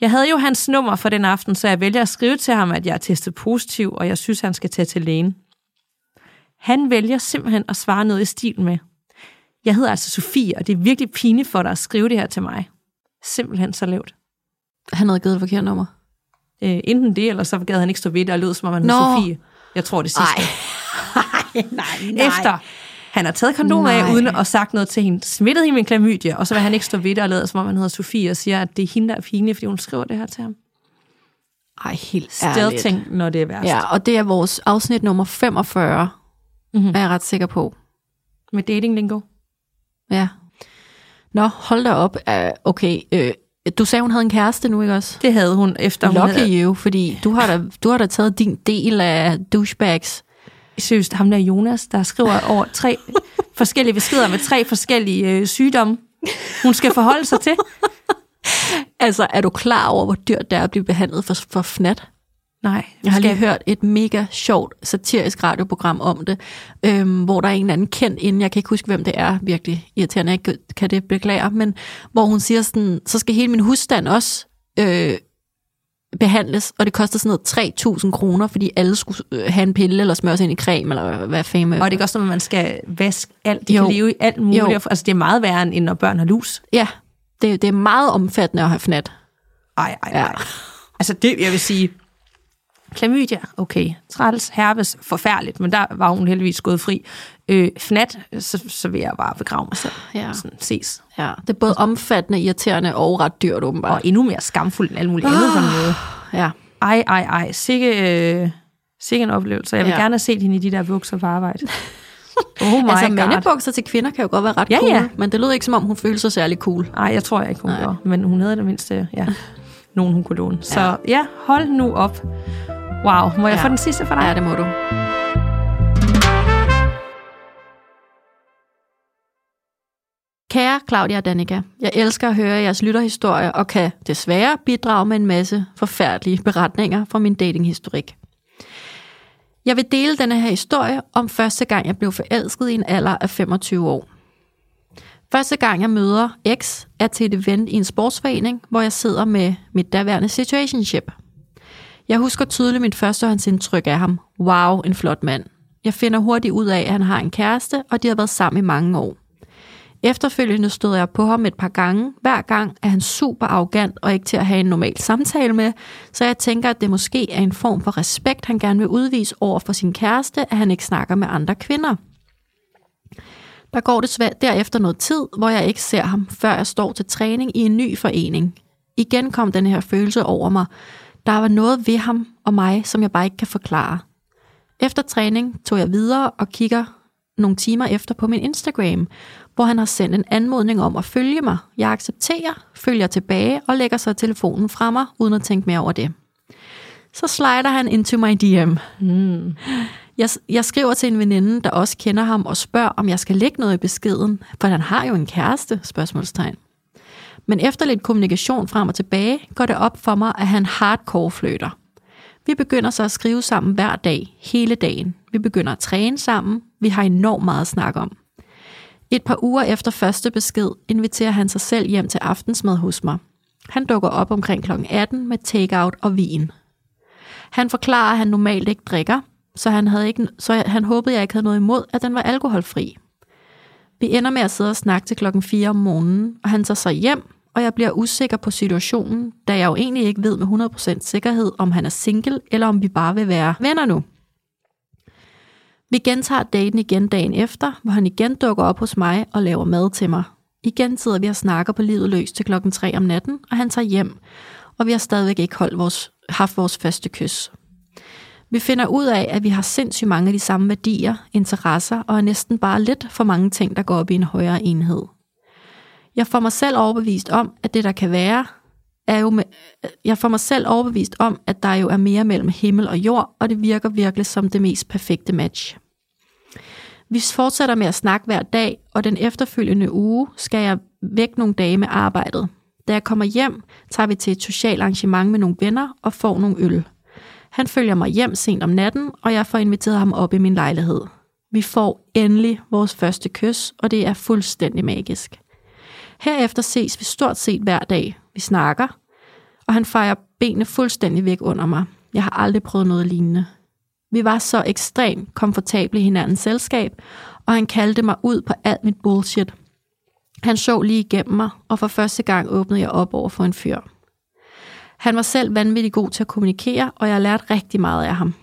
Jeg 0.00 0.10
havde 0.10 0.30
jo 0.30 0.36
hans 0.36 0.68
nummer 0.68 0.96
for 0.96 1.08
den 1.08 1.24
aften, 1.24 1.54
så 1.54 1.68
jeg 1.68 1.80
vælger 1.80 2.02
at 2.02 2.08
skrive 2.08 2.36
til 2.36 2.54
ham, 2.54 2.70
at 2.70 2.86
jeg 2.86 2.94
er 2.94 2.98
testet 2.98 3.34
positiv, 3.34 3.92
og 3.92 4.08
jeg 4.08 4.18
synes, 4.18 4.40
han 4.40 4.54
skal 4.54 4.70
tage 4.70 4.86
til 4.86 5.02
lægen. 5.02 5.36
Han 6.58 6.90
vælger 6.90 7.18
simpelthen 7.18 7.64
at 7.68 7.76
svare 7.76 8.04
noget 8.04 8.22
i 8.22 8.24
stil 8.24 8.60
med, 8.60 8.78
jeg 9.66 9.74
hedder 9.74 9.90
altså 9.90 10.10
Sofie, 10.10 10.52
og 10.56 10.66
det 10.66 10.72
er 10.72 10.76
virkelig 10.76 11.10
pinligt 11.10 11.48
for 11.48 11.62
dig 11.62 11.70
at 11.70 11.78
skrive 11.78 12.08
det 12.08 12.18
her 12.18 12.26
til 12.26 12.42
mig. 12.42 12.70
Simpelthen 13.24 13.72
så 13.72 13.86
lavt. 13.86 14.14
Han 14.92 15.08
havde 15.08 15.20
givet 15.20 15.34
et 15.34 15.40
forkert 15.40 15.64
nummer. 15.64 15.86
Øh, 16.62 16.80
enten 16.84 17.16
det, 17.16 17.28
eller 17.30 17.42
så 17.42 17.58
gad 17.58 17.78
han 17.80 17.88
ikke 17.88 18.00
stå 18.00 18.10
ved 18.10 18.24
det, 18.24 18.32
og 18.34 18.38
lød 18.40 18.54
som 18.54 18.66
om 18.66 18.72
han 18.72 18.82
hed. 18.82 18.90
Sofie. 18.90 19.38
Jeg 19.74 19.84
tror 19.84 20.02
det 20.02 20.10
sidste. 20.10 20.42
nej, 21.54 21.64
nej, 22.12 22.26
Efter 22.26 22.58
han 23.12 23.24
har 23.24 23.32
taget 23.32 23.56
kondomet 23.56 23.90
af, 23.90 24.02
Nej. 24.02 24.12
uden 24.12 24.26
at 24.26 24.46
sagt 24.46 24.74
noget 24.74 24.88
til 24.88 25.02
hende, 25.02 25.24
smittet 25.24 25.64
hende 25.64 25.72
med 25.74 25.78
en 25.80 25.84
klamydia, 25.84 26.36
og 26.36 26.46
så 26.46 26.54
vil 26.54 26.60
han 26.62 26.74
ikke 26.74 26.86
stå 26.86 26.98
ved 26.98 27.14
det 27.14 27.22
og 27.22 27.28
lade, 27.28 27.46
som 27.46 27.60
om 27.60 27.66
han 27.66 27.74
hedder 27.76 27.88
Sofie, 27.88 28.30
og 28.30 28.36
siger, 28.36 28.62
at 28.62 28.76
det 28.76 28.82
er 28.82 28.86
hende, 28.94 29.08
der 29.08 29.14
er 29.14 29.20
pinligt, 29.20 29.56
fordi 29.56 29.66
hun 29.66 29.78
skriver 29.78 30.04
det 30.04 30.16
her 30.16 30.26
til 30.26 30.42
ham. 30.42 30.54
Ej, 31.84 31.92
helt 31.94 32.42
ærligt. 32.44 32.80
Stealthing, 32.80 33.16
når 33.16 33.30
det 33.30 33.42
er 33.42 33.46
værst. 33.46 33.66
Ja, 33.68 33.92
og 33.92 34.06
det 34.06 34.16
er 34.18 34.22
vores 34.22 34.58
afsnit 34.58 35.02
nummer 35.02 35.24
45, 35.24 36.08
Mhm. 36.74 36.88
er 36.94 36.98
jeg 37.00 37.08
ret 37.08 37.22
sikker 37.22 37.46
på. 37.46 37.74
Med 38.52 38.62
dating 38.62 38.94
lingo. 38.94 39.20
Ja. 40.10 40.28
Nå, 41.32 41.46
hold 41.46 41.84
da 41.84 41.92
op. 41.92 42.16
Uh, 42.30 42.34
okay, 42.64 43.00
øh, 43.12 43.32
du 43.78 43.84
sagde, 43.84 44.00
hun 44.00 44.10
havde 44.10 44.22
en 44.22 44.30
kæreste 44.30 44.68
nu, 44.68 44.82
ikke 44.82 44.94
også? 44.94 45.18
Det 45.22 45.32
havde 45.32 45.54
hun 45.54 45.76
efter 45.78 46.08
hun 46.08 46.16
Lucky 46.16 46.38
havde... 46.38 46.62
you, 46.62 46.74
fordi 46.74 47.20
du 47.24 47.30
har, 47.30 47.46
da, 47.46 47.60
du 47.82 47.90
har 47.90 47.98
da 47.98 48.06
taget 48.06 48.38
din 48.38 48.54
del 48.54 49.00
af 49.00 49.38
douchebags. 49.52 50.24
Seriøst, 50.78 51.12
ham 51.12 51.30
der 51.30 51.38
Jonas, 51.38 51.86
der 51.86 52.02
skriver 52.02 52.40
over 52.48 52.64
tre 52.72 52.96
forskellige 53.56 53.94
beskeder 53.94 54.28
med 54.28 54.38
tre 54.38 54.64
forskellige 54.64 55.30
øh, 55.30 55.46
sygdomme, 55.46 55.98
hun 56.62 56.74
skal 56.74 56.94
forholde 56.94 57.24
sig 57.24 57.40
til. 57.40 57.56
Altså, 59.00 59.26
er 59.30 59.40
du 59.40 59.50
klar 59.50 59.88
over, 59.88 60.04
hvor 60.04 60.14
dyrt 60.14 60.50
det 60.50 60.56
er 60.56 60.62
at 60.62 60.70
blive 60.70 60.84
behandlet 60.84 61.24
for, 61.24 61.34
for 61.50 61.62
fnat? 61.62 62.08
Nej, 62.66 62.84
Jeg 63.04 63.12
har 63.12 63.20
lige 63.20 63.34
hørt 63.34 63.62
et 63.66 63.82
mega 63.82 64.24
sjovt 64.30 64.74
satirisk 64.82 65.42
radioprogram 65.42 66.00
om 66.00 66.24
det, 66.24 66.40
øhm, 66.82 67.24
hvor 67.24 67.40
der 67.40 67.48
er 67.48 67.52
en 67.52 67.60
eller 67.60 67.72
anden 67.72 67.86
kendt 67.86 68.18
inden, 68.20 68.42
jeg 68.42 68.50
kan 68.50 68.58
ikke 68.60 68.68
huske, 68.70 68.86
hvem 68.86 69.04
det 69.04 69.14
er, 69.16 69.38
virkelig 69.42 69.88
irriterende, 69.96 70.32
jeg 70.46 70.54
kan 70.76 70.90
det 70.90 71.04
beklage, 71.04 71.50
men 71.50 71.74
hvor 72.12 72.24
hun 72.24 72.40
siger 72.40 72.62
sådan, 72.62 73.00
så 73.06 73.18
skal 73.18 73.34
hele 73.34 73.48
min 73.48 73.60
husstand 73.60 74.08
også 74.08 74.46
øh, 74.78 75.14
behandles, 76.20 76.72
og 76.78 76.86
det 76.86 76.92
koster 76.92 77.18
sådan 77.18 77.38
noget 77.56 77.98
3.000 78.04 78.10
kroner, 78.10 78.46
fordi 78.46 78.70
alle 78.76 78.96
skulle 78.96 79.22
øh, 79.32 79.44
have 79.48 79.62
en 79.62 79.74
pille, 79.74 80.00
eller 80.00 80.14
smøre 80.14 80.36
sig 80.36 80.44
ind 80.44 80.52
i 80.52 80.64
creme, 80.64 80.94
eller 80.94 81.26
hvad 81.26 81.44
fanden 81.44 81.82
Og 81.82 81.90
det 81.90 81.98
er 81.98 82.02
også, 82.02 82.18
når 82.18 82.26
man 82.26 82.40
skal 82.40 82.80
vaske 82.88 83.32
alt. 83.44 83.68
De 83.68 83.74
Jo. 83.74 83.84
kan 83.84 83.94
leve 83.94 84.10
i 84.10 84.14
alt 84.20 84.42
muligt. 84.42 84.62
Jo. 84.62 84.70
Altså, 84.70 85.02
det 85.06 85.08
er 85.12 85.16
meget 85.16 85.42
værre, 85.42 85.62
end 85.62 85.84
når 85.84 85.94
børn 85.94 86.18
har 86.18 86.26
lus. 86.26 86.62
Ja, 86.72 86.86
det, 87.42 87.62
det 87.62 87.68
er 87.68 87.72
meget 87.72 88.10
omfattende 88.10 88.62
at 88.62 88.68
have 88.68 88.78
fnat. 88.80 89.12
Ej, 89.76 89.96
ej, 90.02 90.10
Ja. 90.14 90.18
ej. 90.24 90.34
Altså, 91.00 91.12
det, 91.12 91.34
jeg 91.40 91.50
vil 91.52 91.60
sige, 91.60 91.90
klamydia, 92.96 93.38
okay. 93.56 93.90
Træls, 94.12 94.48
herpes, 94.48 94.96
forfærdeligt, 95.02 95.60
men 95.60 95.72
der 95.72 95.84
var 95.90 96.10
hun 96.10 96.28
heldigvis 96.28 96.60
gået 96.60 96.80
fri. 96.80 97.04
Øh, 97.48 97.68
fnat, 97.78 98.18
så, 98.38 98.64
så 98.68 98.88
vil 98.88 99.00
jeg 99.00 99.12
bare 99.18 99.34
begrave 99.38 99.64
mig 99.70 99.76
selv. 99.76 99.92
Ja. 100.14 100.32
Sådan, 100.32 100.50
ses. 100.60 101.02
Ja, 101.18 101.32
det 101.40 101.50
er 101.50 101.54
både 101.58 101.74
omfattende, 101.76 102.40
irriterende 102.40 102.96
og 102.96 103.20
ret 103.20 103.42
dyrt, 103.42 103.62
Og 103.62 103.68
åbenbart. 103.68 104.00
endnu 104.04 104.22
mere 104.22 104.40
skamfuldt 104.40 104.90
end 104.90 104.98
alt 105.00 105.10
muligt 105.10 105.26
andet 105.28 105.40
på 105.52 105.58
en 105.58 105.64
måde. 105.64 105.94
Ja. 106.32 106.50
Ej, 106.82 107.04
ej, 107.06 107.22
ej. 107.22 107.52
Sikke, 107.52 107.88
øh, 108.42 108.50
sikke 109.00 109.22
en 109.22 109.30
oplevelse. 109.30 109.76
Jeg 109.76 109.84
vil 109.84 109.90
Ja. 109.90 109.96
ja. 109.96 110.02
gerne 110.02 110.12
have 110.12 110.18
set 110.18 110.42
hende 110.42 110.56
i 110.56 110.58
de 110.58 110.70
der 110.70 110.82
bukser 110.82 111.16
på 111.18 111.26
arbejde. 111.26 111.58
Oh 112.60 112.68
my 112.84 112.90
Altså, 112.90 113.06
god. 113.06 113.14
mandebukser 113.14 113.72
til 113.72 113.84
kvinder 113.84 114.10
kan 114.10 114.22
jo 114.22 114.28
godt 114.30 114.44
være 114.44 114.52
ret 114.52 114.70
Ja, 114.70 114.78
cool, 114.78 114.90
ja. 114.90 115.08
men 115.18 115.32
det 115.32 115.40
lød 115.40 115.52
ikke, 115.52 115.64
som 115.64 115.74
om 115.74 115.82
hun 115.82 115.96
følte 115.96 116.18
sig 116.18 116.32
særlig 116.32 116.58
cool. 116.58 116.88
Nej, 116.96 117.10
jeg 117.12 117.24
tror 117.24 117.40
jeg 117.40 117.48
ikke, 117.48 117.62
hun 117.62 117.70
Nej. 117.70 117.80
gjorde. 117.80 117.96
Men 118.04 118.24
hun 118.24 118.40
havde 118.40 118.56
det 118.56 118.64
mindste, 118.64 119.08
ja, 119.16 119.26
nogen 119.96 120.12
hun 120.14 120.24
kunne 120.24 120.36
låne. 120.36 120.58
Så 120.60 120.96
ja, 121.08 121.26
hold 121.46 121.68
nu 121.68 121.94
op. 121.94 122.22
Wow, 123.04 123.40
må 123.40 123.48
jeg 123.48 123.56
Ja. 123.56 123.64
få 123.64 123.68
den 123.68 123.78
sidste 123.78 124.06
for 124.06 124.14
dig? 124.14 124.22
Ja, 124.24 124.34
det 124.34 124.42
må 124.42 124.54
du. 124.54 124.64
Kære 130.50 130.80
Claudia 130.88 131.16
og 131.16 131.24
Danika, 131.24 131.60
jeg 131.80 131.90
elsker 131.94 132.28
at 132.28 132.34
høre 132.34 132.56
jeres 132.56 132.82
lytterhistorier 132.82 133.50
og 133.50 133.66
kan 133.66 133.90
desværre 134.06 134.56
bidrage 134.66 135.06
med 135.06 135.16
en 135.16 135.26
masse 135.26 135.64
forfærdelige 135.76 136.42
beretninger 136.42 137.04
fra 137.04 137.18
min 137.18 137.34
datinghistorik. 137.34 138.16
Jeg 139.66 139.76
vil 139.76 139.84
dele 139.92 140.16
denne 140.16 140.40
her 140.40 140.50
historie 140.50 141.00
om 141.14 141.28
første 141.28 141.64
gang, 141.64 141.86
jeg 141.86 141.98
blev 141.98 142.12
forelsket 142.12 142.68
i 142.68 142.74
en 142.74 142.84
alder 142.88 143.16
af 143.20 143.30
25 143.30 143.88
år. 143.88 144.08
Første 145.32 145.56
gang, 145.56 145.80
jeg 145.80 145.90
møder 145.90 146.28
X, 146.62 146.84
er 146.98 147.06
til 147.06 147.26
et 147.26 147.34
event 147.34 147.68
i 147.68 147.72
en 147.74 147.84
sportsforening, 147.84 148.62
hvor 148.70 148.80
jeg 148.80 148.92
sidder 148.92 149.24
med 149.24 149.54
mit 149.72 149.92
daværende 149.92 150.28
situationship. 150.28 151.10
Jeg 152.08 152.18
husker 152.18 152.44
tydeligt 152.44 152.82
mit 152.82 152.94
førstehåndsindtryk 152.94 153.86
af 153.86 153.98
ham. 153.98 154.20
Wow, 154.40 154.80
en 154.80 154.94
flot 154.94 155.22
mand. 155.22 155.44
Jeg 155.84 155.94
finder 155.94 156.18
hurtigt 156.18 156.52
ud 156.52 156.66
af, 156.66 156.80
at 156.80 156.90
han 156.90 157.02
har 157.02 157.20
en 157.20 157.30
kæreste, 157.30 157.82
og 157.90 158.02
de 158.02 158.08
har 158.08 158.14
været 158.14 158.30
sammen 158.30 158.64
i 158.64 158.66
mange 158.66 158.98
år. 158.98 159.16
Efterfølgende 160.02 160.70
stod 160.70 160.96
jeg 160.96 161.10
på 161.10 161.24
ham 161.24 161.46
et 161.46 161.54
par 161.54 161.68
gange. 161.68 162.12
Hver 162.20 162.42
gang 162.42 162.76
er 162.82 162.88
han 162.88 163.00
super 163.00 163.46
arrogant 163.46 163.98
og 164.02 164.12
ikke 164.12 164.24
til 164.24 164.36
at 164.36 164.46
have 164.46 164.60
en 164.60 164.66
normal 164.66 164.96
samtale 164.98 165.52
med, 165.52 165.72
så 166.12 166.24
jeg 166.24 166.38
tænker, 166.38 166.70
at 166.70 166.80
det 166.80 166.90
måske 166.90 167.32
er 167.32 167.40
en 167.40 167.52
form 167.52 167.80
for 167.80 167.98
respekt, 167.98 168.46
han 168.46 168.58
gerne 168.58 168.78
vil 168.78 168.88
udvise 168.88 169.34
over 169.40 169.58
for 169.58 169.72
sin 169.72 169.92
kæreste, 169.92 170.52
at 170.52 170.58
han 170.58 170.70
ikke 170.70 170.84
snakker 170.84 171.14
med 171.14 171.28
andre 171.30 171.54
kvinder. 171.54 171.96
Der 173.74 173.80
går 173.80 174.00
desværre 174.00 174.32
derefter 174.40 174.78
noget 174.78 174.98
tid, 174.98 175.26
hvor 175.38 175.48
jeg 175.48 175.66
ikke 175.66 175.82
ser 175.82 176.02
ham, 176.02 176.26
før 176.30 176.54
jeg 176.54 176.66
står 176.66 176.92
til 176.92 177.04
træning 177.04 177.56
i 177.56 177.60
en 177.60 177.76
ny 177.76 177.98
forening. 177.98 178.54
Igen 178.96 179.30
kom 179.30 179.52
den 179.52 179.66
her 179.66 179.80
følelse 179.80 180.24
over 180.24 180.48
mig. 180.48 180.66
Der 181.26 181.32
var 181.32 181.48
noget 181.48 181.86
ved 181.86 181.98
ham 181.98 182.26
og 182.44 182.54
mig, 182.54 182.86
som 182.86 183.02
jeg 183.02 183.12
bare 183.12 183.24
ikke 183.24 183.36
kan 183.36 183.46
forklare. 183.46 183.98
Efter 184.80 185.02
træning 185.02 185.64
tog 185.64 185.78
jeg 185.78 185.92
videre 185.92 186.30
og 186.30 186.48
kigger 186.48 186.84
nogle 187.38 187.56
timer 187.56 187.86
efter 187.86 188.14
på 188.14 188.26
min 188.26 188.40
Instagram, 188.40 189.08
hvor 189.54 189.64
han 189.64 189.78
har 189.78 189.84
sendt 189.84 190.14
en 190.14 190.24
anmodning 190.30 190.82
om 190.82 190.96
at 190.96 191.04
følge 191.04 191.40
mig. 191.40 191.56
Jeg 191.78 191.90
accepterer, 191.90 192.64
følger 192.74 193.06
tilbage 193.06 193.60
og 193.68 193.76
lægger 193.76 193.96
så 193.96 194.12
telefonen 194.12 194.68
fra 194.68 194.90
mig, 194.90 195.06
uden 195.18 195.34
at 195.34 195.42
tænke 195.42 195.66
mere 195.66 195.78
over 195.78 195.92
det. 195.92 196.12
Så 197.12 197.26
slider 197.26 197.68
han 197.68 197.88
into 197.88 198.18
my 198.18 198.32
DM. 198.40 198.76
Mm. 199.00 199.54
Jeg, 200.18 200.28
jeg 200.48 200.64
skriver 200.64 200.94
til 200.94 201.12
en 201.12 201.18
veninde, 201.18 201.60
der 201.60 201.70
også 201.70 201.96
kender 201.98 202.22
ham, 202.22 202.46
og 202.46 202.56
spørger, 202.56 202.88
om 202.88 203.08
jeg 203.08 203.18
skal 203.18 203.36
lægge 203.36 203.60
noget 203.60 203.74
i 203.74 203.76
beskeden, 203.76 204.42
for 204.60 204.68
han 204.68 204.80
har 204.80 205.04
jo 205.04 205.14
en 205.14 205.26
kæreste, 205.26 205.80
spørgsmålstegn. 205.82 206.56
Men 207.46 207.60
efter 207.60 207.86
lidt 207.86 208.02
kommunikation 208.02 208.68
frem 208.68 208.88
og 208.88 208.94
tilbage, 208.94 209.38
går 209.54 209.66
det 209.66 209.76
op 209.76 209.96
for 209.96 210.14
mig, 210.14 210.32
at 210.38 210.46
han 210.46 210.66
hardcore 210.66 211.30
fløter. 211.30 211.78
Vi 212.46 212.54
begynder 212.54 212.90
så 212.90 213.02
at 213.02 213.10
skrive 213.10 213.42
sammen 213.42 213.74
hver 213.74 213.96
dag, 213.96 214.36
hele 214.40 214.74
dagen. 214.74 215.14
Vi 215.32 215.38
begynder 215.38 215.72
at 215.72 215.78
træne 215.78 216.18
sammen. 216.18 216.62
Vi 216.80 216.88
har 216.88 217.02
enormt 217.02 217.44
meget 217.44 217.60
at 217.60 217.66
snakke 217.66 218.00
om. 218.00 218.16
Et 219.10 219.22
par 219.22 219.44
uger 219.44 219.62
efter 219.62 219.90
første 219.90 220.30
besked 220.30 220.70
inviterer 220.88 221.30
han 221.30 221.48
sig 221.48 221.60
selv 221.60 221.88
hjem 221.88 222.08
til 222.08 222.18
aftensmad 222.18 222.76
hos 222.76 223.04
mig. 223.04 223.18
Han 223.68 223.86
dukker 223.86 224.08
op 224.08 224.30
omkring 224.30 224.62
kl. 224.62 224.72
18 224.90 225.28
med 225.28 225.38
takeout 225.38 225.96
og 226.02 226.16
vin. 226.16 226.50
Han 227.50 227.70
forklarer, 227.70 228.12
at 228.12 228.18
han 228.18 228.28
normalt 228.28 228.68
ikke 228.68 228.82
drikker, 228.86 229.20
så 229.56 229.70
han, 229.70 229.88
havde 229.88 230.06
ikke, 230.06 230.28
så 230.38 230.62
han 230.66 230.84
håbede, 230.84 231.14
jeg 231.14 231.22
ikke 231.22 231.34
havde 231.34 231.44
noget 231.44 231.56
imod, 231.56 231.84
at 231.92 232.02
den 232.02 232.14
var 232.14 232.22
alkoholfri. 232.22 232.96
Vi 234.00 234.16
ender 234.16 234.30
med 234.30 234.42
at 234.42 234.50
sidde 234.50 234.70
og 234.70 234.76
snakke 234.76 235.06
til 235.06 235.16
klokken 235.16 235.42
4 235.42 235.68
om 235.68 235.76
morgenen, 235.76 236.36
og 236.44 236.50
han 236.50 236.64
tager 236.64 236.74
sig 236.74 236.92
hjem, 236.92 237.22
og 237.56 237.62
jeg 237.62 237.74
bliver 237.74 237.90
usikker 237.90 238.36
på 238.36 238.50
situationen, 238.50 239.32
da 239.48 239.58
jeg 239.58 239.66
jo 239.66 239.76
egentlig 239.76 240.04
ikke 240.04 240.22
ved 240.22 240.36
med 240.36 240.68
100% 240.76 240.98
sikkerhed, 241.00 241.52
om 241.58 241.72
han 241.72 241.86
er 241.86 241.90
single, 241.90 242.40
eller 242.50 242.66
om 242.66 242.82
vi 242.82 242.88
bare 242.88 243.14
vil 243.14 243.28
være 243.28 243.54
venner 243.60 243.86
nu. 243.86 244.04
Vi 245.90 245.98
gentager 245.98 246.42
daten 246.42 246.78
igen 246.78 247.08
dagen 247.08 247.34
efter, 247.34 247.80
hvor 247.82 247.92
han 247.92 248.06
igen 248.06 248.34
dukker 248.34 248.64
op 248.64 248.78
hos 248.78 248.96
mig 248.96 249.26
og 249.32 249.42
laver 249.42 249.64
mad 249.64 249.90
til 249.90 250.10
mig. 250.10 250.22
Igen 250.64 250.96
sidder 250.96 251.18
vi 251.18 251.26
og 251.26 251.36
snakker 251.36 251.72
på 251.72 251.82
livet 251.82 252.10
løs 252.10 252.32
til 252.32 252.44
klokken 252.44 252.70
3 252.70 252.96
om 252.96 253.02
natten, 253.02 253.38
og 253.50 253.56
han 253.56 253.70
tager 253.70 253.86
hjem, 253.86 254.18
og 254.78 254.86
vi 254.86 254.90
har 254.90 254.98
stadigvæk 254.98 255.38
ikke 255.38 255.56
holdt 255.56 255.78
vores, 255.78 256.12
haft 256.28 256.56
vores 256.56 256.78
første 256.78 257.08
kys. 257.08 257.52
Vi 258.50 258.58
finder 258.58 258.86
ud 258.86 259.06
af, 259.06 259.28
at 259.30 259.42
vi 259.42 259.48
har 259.48 259.62
sindssygt 259.62 260.08
mange 260.08 260.28
af 260.28 260.32
de 260.32 260.38
samme 260.38 260.68
værdier, 260.68 261.14
interesser 261.32 262.02
og 262.06 262.16
er 262.16 262.20
næsten 262.20 262.58
bare 262.58 262.82
lidt 262.82 263.06
for 263.10 263.24
mange 263.24 263.50
ting, 263.50 263.76
der 263.76 263.82
går 263.82 263.96
op 263.96 264.10
i 264.10 264.14
en 264.14 264.22
højere 264.22 264.62
enhed. 264.62 265.02
Jeg 266.16 266.26
får 266.26 266.40
mig 266.40 266.52
selv 266.52 266.78
overbevist 266.78 267.28
om, 267.28 267.52
at 267.62 267.74
det 267.74 267.84
der 267.84 267.92
kan 267.92 268.10
være, 268.10 268.46
er 269.06 269.18
jo 269.18 269.30
med, 269.30 269.44
jeg 270.04 270.18
får 270.18 270.28
mig 270.28 270.40
selv 270.40 270.68
overbevist 270.68 271.16
om, 271.18 271.40
at 271.46 271.62
der 271.62 271.74
jo 271.74 271.88
er 271.88 271.96
mere 271.96 272.24
mellem 272.24 272.48
himmel 272.48 272.88
og 272.88 272.98
jord, 272.98 273.36
og 273.40 273.50
det 273.50 273.62
virker 273.62 273.88
virkelig 273.88 274.26
som 274.26 274.50
det 274.50 274.62
mest 274.62 274.88
perfekte 274.88 275.32
match. 275.32 275.76
Vi 277.10 277.20
fortsætter 277.20 277.74
med 277.74 277.86
at 277.86 277.94
snakke 277.94 278.26
hver 278.26 278.42
dag, 278.42 278.78
og 278.94 279.04
den 279.04 279.16
efterfølgende 279.16 279.92
uge 279.92 280.28
skal 280.36 280.62
jeg 280.64 280.78
væk 281.02 281.38
nogle 281.38 281.54
dage 281.54 281.78
med 281.78 281.88
arbejdet. 281.90 282.48
Da 282.88 282.92
jeg 282.92 283.04
kommer 283.04 283.24
hjem, 283.24 283.62
tager 283.90 284.06
vi 284.06 284.14
til 284.14 284.32
et 284.32 284.42
socialt 284.42 284.80
arrangement 284.80 285.30
med 285.30 285.38
nogle 285.38 285.56
venner 285.60 285.88
og 286.02 286.12
får 286.12 286.38
nogle 286.38 286.56
øl. 286.58 286.84
Han 287.50 287.66
følger 287.66 287.94
mig 287.94 288.08
hjem 288.08 288.34
sent 288.34 288.62
om 288.62 288.70
natten, 288.70 289.10
og 289.22 289.32
jeg 289.32 289.46
får 289.46 289.58
inviteret 289.58 289.98
ham 289.98 290.12
op 290.12 290.34
i 290.34 290.38
min 290.38 290.54
lejlighed. 290.54 291.00
Vi 291.52 291.62
får 291.62 292.10
endelig 292.14 292.60
vores 292.70 292.94
første 292.94 293.28
kys, 293.28 293.72
og 293.78 293.90
det 293.90 294.06
er 294.06 294.14
fuldstændig 294.14 294.84
magisk. 294.84 295.40
Herefter 296.20 296.62
ses 296.62 297.00
vi 297.00 297.04
stort 297.04 297.36
set 297.36 297.62
hver 297.62 297.78
dag. 297.78 298.18
Vi 298.34 298.40
snakker, 298.40 298.98
og 299.66 299.74
han 299.74 299.84
fejrer 299.84 300.14
benene 300.40 300.64
fuldstændig 300.64 301.24
væk 301.24 301.38
under 301.40 301.66
mig. 301.66 301.84
Jeg 302.14 302.22
har 302.22 302.30
aldrig 302.30 302.62
prøvet 302.62 302.86
noget 302.86 303.06
lignende. 303.06 303.46
Vi 304.12 304.24
var 304.24 304.38
så 304.38 304.62
ekstremt 304.66 305.34
komfortable 305.34 306.00
i 306.00 306.02
hinandens 306.02 306.40
selskab, 306.40 307.02
og 307.46 307.54
han 307.54 307.66
kaldte 307.66 308.02
mig 308.02 308.16
ud 308.22 308.40
på 308.40 308.52
alt 308.64 308.84
mit 308.84 308.96
bullshit. 309.02 309.54
Han 310.42 310.56
så 310.56 310.82
lige 310.82 311.00
igennem 311.00 311.34
mig, 311.36 311.50
og 311.68 311.78
for 311.78 311.86
første 311.86 312.22
gang 312.22 312.50
åbnede 312.50 312.80
jeg 312.80 312.90
op 312.90 313.14
over 313.14 313.28
for 313.28 313.44
en 313.44 313.52
fyr. 313.52 313.80
Han 314.98 315.16
var 315.16 315.22
selv 315.22 315.54
vanvittig 315.54 315.92
god 315.92 316.10
til 316.10 316.22
at 316.22 316.26
kommunikere, 316.26 316.90
og 316.96 317.08
jeg 317.08 317.20
lærte 317.20 317.44
rigtig 317.50 317.80
meget 317.80 318.06
af 318.06 318.14
ham. 318.14 318.34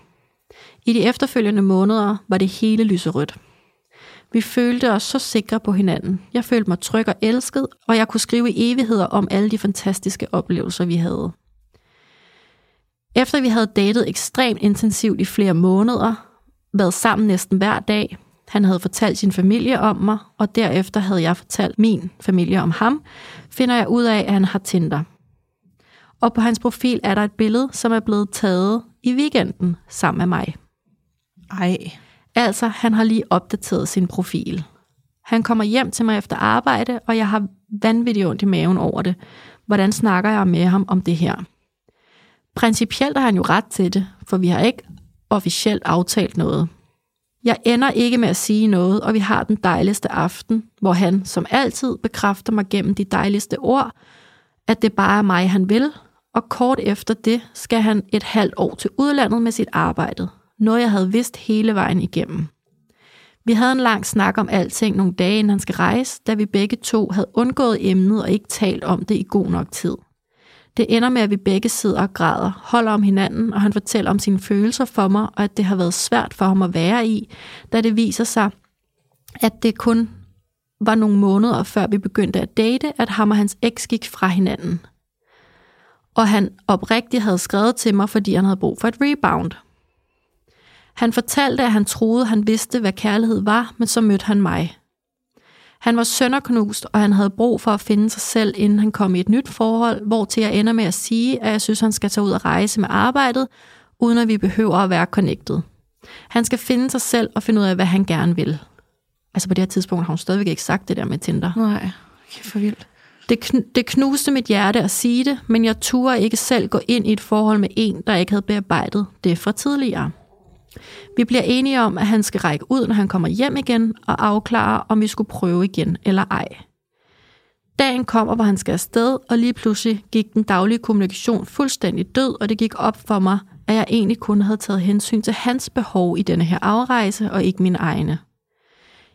I 0.86 0.92
de 0.92 1.02
efterfølgende 1.02 1.62
måneder 1.62 2.16
var 2.28 2.38
det 2.38 2.48
hele 2.48 2.84
lyserødt. 2.84 3.34
Vi 4.34 4.40
følte 4.40 4.92
os 4.92 5.02
så 5.02 5.18
sikre 5.18 5.60
på 5.60 5.72
hinanden. 5.72 6.22
Jeg 6.32 6.44
følte 6.44 6.70
mig 6.70 6.80
tryg 6.80 7.08
og 7.08 7.14
elsket, 7.22 7.66
og 7.88 7.96
jeg 7.96 8.08
kunne 8.08 8.20
skrive 8.20 8.50
i 8.50 8.72
evigheder 8.72 9.06
om 9.06 9.28
alle 9.30 9.50
de 9.50 9.58
fantastiske 9.58 10.34
oplevelser, 10.34 10.84
vi 10.84 10.96
havde. 10.96 11.32
Efter 13.16 13.40
vi 13.40 13.48
havde 13.48 13.66
datet 13.66 14.08
ekstremt 14.08 14.62
intensivt 14.62 15.20
i 15.20 15.24
flere 15.24 15.54
måneder, 15.54 16.26
været 16.72 16.94
sammen 16.94 17.28
næsten 17.28 17.58
hver 17.58 17.80
dag, 17.80 18.16
han 18.48 18.64
havde 18.64 18.80
fortalt 18.80 19.18
sin 19.18 19.32
familie 19.32 19.80
om 19.80 19.96
mig, 19.96 20.18
og 20.38 20.54
derefter 20.54 21.00
havde 21.00 21.22
jeg 21.22 21.36
fortalt 21.36 21.78
min 21.78 22.10
familie 22.20 22.62
om 22.62 22.70
ham, 22.70 23.02
finder 23.50 23.74
jeg 23.74 23.88
ud 23.88 24.04
af, 24.04 24.18
at 24.18 24.32
han 24.32 24.44
har 24.44 24.58
Tinder. 24.58 25.02
Og 26.20 26.34
på 26.34 26.40
hans 26.40 26.58
profil 26.58 27.00
er 27.02 27.14
der 27.14 27.24
et 27.24 27.32
billede, 27.32 27.68
som 27.72 27.92
er 27.92 28.00
blevet 28.00 28.30
taget 28.30 28.82
i 29.02 29.14
weekenden 29.14 29.76
sammen 29.88 30.18
med 30.18 30.26
mig. 30.26 30.54
Ej. 31.50 31.76
Altså, 32.34 32.68
han 32.68 32.94
har 32.94 33.04
lige 33.04 33.22
opdateret 33.30 33.88
sin 33.88 34.06
profil. 34.06 34.64
Han 35.24 35.42
kommer 35.42 35.64
hjem 35.64 35.90
til 35.90 36.04
mig 36.04 36.18
efter 36.18 36.36
arbejde, 36.36 37.00
og 37.06 37.16
jeg 37.16 37.28
har 37.28 37.46
vanvittigt 37.82 38.26
ondt 38.26 38.42
i 38.42 38.46
maven 38.46 38.78
over 38.78 39.02
det. 39.02 39.14
Hvordan 39.66 39.92
snakker 39.92 40.30
jeg 40.30 40.48
med 40.48 40.64
ham 40.64 40.84
om 40.88 41.00
det 41.00 41.16
her? 41.16 41.34
Principielt 42.56 43.18
har 43.18 43.24
han 43.24 43.36
jo 43.36 43.42
ret 43.42 43.64
til 43.64 43.94
det, 43.94 44.06
for 44.26 44.36
vi 44.36 44.48
har 44.48 44.60
ikke 44.60 44.82
officielt 45.30 45.82
aftalt 45.84 46.36
noget. 46.36 46.68
Jeg 47.44 47.56
ender 47.64 47.90
ikke 47.90 48.18
med 48.18 48.28
at 48.28 48.36
sige 48.36 48.66
noget, 48.66 49.00
og 49.00 49.14
vi 49.14 49.18
har 49.18 49.44
den 49.44 49.56
dejligste 49.56 50.12
aften, 50.12 50.64
hvor 50.80 50.92
han, 50.92 51.24
som 51.24 51.46
altid, 51.50 51.96
bekræfter 52.02 52.52
mig 52.52 52.64
gennem 52.70 52.94
de 52.94 53.04
dejligste 53.04 53.58
ord, 53.58 53.90
at 54.68 54.82
det 54.82 54.92
bare 54.92 55.18
er 55.18 55.22
mig, 55.22 55.50
han 55.50 55.68
vil, 55.68 55.90
og 56.34 56.48
kort 56.48 56.80
efter 56.82 57.14
det 57.14 57.40
skal 57.54 57.80
han 57.80 58.02
et 58.12 58.22
halvt 58.22 58.54
år 58.56 58.74
til 58.74 58.90
udlandet 58.98 59.42
med 59.42 59.52
sit 59.52 59.68
arbejde. 59.72 60.28
Noget, 60.58 60.80
jeg 60.80 60.90
havde 60.90 61.12
vidst 61.12 61.36
hele 61.36 61.74
vejen 61.74 62.00
igennem. 62.00 62.46
Vi 63.44 63.52
havde 63.52 63.72
en 63.72 63.78
lang 63.78 64.06
snak 64.06 64.38
om 64.38 64.48
alting 64.48 64.96
nogle 64.96 65.12
dage, 65.12 65.38
inden 65.38 65.50
han 65.50 65.60
skal 65.60 65.74
rejse, 65.74 66.20
da 66.26 66.34
vi 66.34 66.46
begge 66.46 66.76
to 66.76 67.10
havde 67.12 67.30
undgået 67.34 67.90
emnet 67.90 68.22
og 68.22 68.30
ikke 68.30 68.48
talt 68.48 68.84
om 68.84 69.04
det 69.04 69.14
i 69.14 69.26
god 69.28 69.46
nok 69.46 69.72
tid. 69.72 69.96
Det 70.76 70.86
ender 70.88 71.08
med, 71.08 71.22
at 71.22 71.30
vi 71.30 71.36
begge 71.36 71.68
sidder 71.68 72.02
og 72.02 72.14
græder, 72.14 72.52
holder 72.64 72.92
om 72.92 73.02
hinanden, 73.02 73.52
og 73.54 73.60
han 73.60 73.72
fortæller 73.72 74.10
om 74.10 74.18
sine 74.18 74.38
følelser 74.38 74.84
for 74.84 75.08
mig, 75.08 75.22
og 75.22 75.44
at 75.44 75.56
det 75.56 75.64
har 75.64 75.76
været 75.76 75.94
svært 75.94 76.34
for 76.34 76.44
ham 76.44 76.62
at 76.62 76.74
være 76.74 77.06
i, 77.06 77.34
da 77.72 77.80
det 77.80 77.96
viser 77.96 78.24
sig, 78.24 78.50
at 79.40 79.62
det 79.62 79.78
kun 79.78 80.10
var 80.80 80.94
nogle 80.94 81.16
måneder 81.16 81.62
før 81.62 81.86
vi 81.86 81.98
begyndte 81.98 82.40
at 82.40 82.56
date, 82.56 83.00
at 83.00 83.08
ham 83.08 83.30
og 83.30 83.36
hans 83.36 83.56
eks 83.62 83.86
gik 83.86 84.08
fra 84.08 84.28
hinanden. 84.28 84.80
Og 86.14 86.28
han 86.28 86.50
oprigtigt 86.68 87.22
havde 87.22 87.38
skrevet 87.38 87.76
til 87.76 87.94
mig, 87.94 88.08
fordi 88.08 88.34
han 88.34 88.44
havde 88.44 88.56
brug 88.56 88.78
for 88.80 88.88
et 88.88 88.96
rebound. 89.00 89.50
Han 90.94 91.12
fortalte, 91.12 91.62
at 91.62 91.72
han 91.72 91.84
troede, 91.84 92.26
han 92.26 92.46
vidste, 92.46 92.80
hvad 92.80 92.92
kærlighed 92.92 93.42
var, 93.42 93.74
men 93.78 93.88
så 93.88 94.00
mødte 94.00 94.24
han 94.24 94.42
mig. 94.42 94.78
Han 95.80 95.96
var 95.96 96.02
sønderknust, 96.02 96.86
og 96.92 97.00
han 97.00 97.12
havde 97.12 97.30
brug 97.30 97.60
for 97.60 97.70
at 97.70 97.80
finde 97.80 98.10
sig 98.10 98.22
selv, 98.22 98.54
inden 98.56 98.78
han 98.78 98.92
kom 98.92 99.14
i 99.14 99.20
et 99.20 99.28
nyt 99.28 99.48
forhold, 99.48 100.06
hvor 100.06 100.24
til 100.24 100.40
jeg 100.42 100.54
ender 100.54 100.72
med 100.72 100.84
at 100.84 100.94
sige, 100.94 101.42
at 101.42 101.52
jeg 101.52 101.60
synes, 101.60 101.80
han 101.80 101.92
skal 101.92 102.10
tage 102.10 102.24
ud 102.24 102.30
og 102.30 102.44
rejse 102.44 102.80
med 102.80 102.88
arbejdet, 102.90 103.48
uden 104.00 104.18
at 104.18 104.28
vi 104.28 104.38
behøver 104.38 104.76
at 104.76 104.90
være 104.90 105.06
connected. 105.10 105.60
Han 106.28 106.44
skal 106.44 106.58
finde 106.58 106.90
sig 106.90 107.00
selv 107.00 107.30
og 107.34 107.42
finde 107.42 107.60
ud 107.60 107.66
af, 107.66 107.74
hvad 107.74 107.84
han 107.84 108.04
gerne 108.04 108.36
vil. 108.36 108.58
Altså 109.34 109.48
på 109.48 109.54
det 109.54 109.62
her 109.62 109.66
tidspunkt 109.66 110.04
har 110.04 110.12
hun 110.12 110.18
stadigvæk 110.18 110.48
ikke 110.48 110.62
sagt 110.62 110.88
det 110.88 110.96
der 110.96 111.04
med 111.04 111.18
Tinder. 111.18 111.52
Nej, 111.56 111.90
okay, 112.28 112.42
for 112.44 112.58
vildt. 112.58 112.86
Det, 113.28 113.44
kn- 113.44 113.72
det 113.74 113.86
knuste 113.86 114.30
mit 114.30 114.44
hjerte 114.44 114.80
at 114.80 114.90
sige 114.90 115.24
det, 115.24 115.38
men 115.46 115.64
jeg 115.64 115.80
turde 115.80 116.20
ikke 116.20 116.36
selv 116.36 116.68
gå 116.68 116.80
ind 116.88 117.06
i 117.06 117.12
et 117.12 117.20
forhold 117.20 117.58
med 117.58 117.68
en, 117.76 118.02
der 118.06 118.14
ikke 118.14 118.32
havde 118.32 118.42
bearbejdet 118.42 119.06
det 119.24 119.38
fra 119.38 119.52
tidligere. 119.52 120.10
Vi 121.16 121.24
bliver 121.24 121.42
enige 121.42 121.82
om, 121.82 121.98
at 121.98 122.06
han 122.06 122.22
skal 122.22 122.40
række 122.40 122.64
ud, 122.70 122.86
når 122.86 122.94
han 122.94 123.08
kommer 123.08 123.28
hjem 123.28 123.56
igen, 123.56 123.94
og 124.06 124.26
afklare, 124.26 124.82
om 124.88 125.00
vi 125.00 125.06
skulle 125.06 125.28
prøve 125.28 125.64
igen 125.64 125.96
eller 126.02 126.24
ej. 126.30 126.48
Dagen 127.78 128.04
kommer, 128.04 128.34
hvor 128.34 128.44
han 128.44 128.56
skal 128.56 128.72
afsted, 128.72 129.18
og 129.30 129.38
lige 129.38 129.52
pludselig 129.52 130.04
gik 130.12 130.34
den 130.34 130.42
daglige 130.42 130.78
kommunikation 130.78 131.46
fuldstændig 131.46 132.14
død, 132.14 132.40
og 132.40 132.48
det 132.48 132.58
gik 132.58 132.72
op 132.76 132.96
for 133.06 133.18
mig, 133.18 133.38
at 133.66 133.74
jeg 133.74 133.86
egentlig 133.88 134.18
kun 134.18 134.42
havde 134.42 134.56
taget 134.56 134.80
hensyn 134.80 135.22
til 135.22 135.32
hans 135.32 135.70
behov 135.70 136.18
i 136.18 136.22
denne 136.22 136.44
her 136.44 136.58
afrejse, 136.62 137.32
og 137.32 137.44
ikke 137.44 137.62
min 137.62 137.76
egne. 137.76 138.18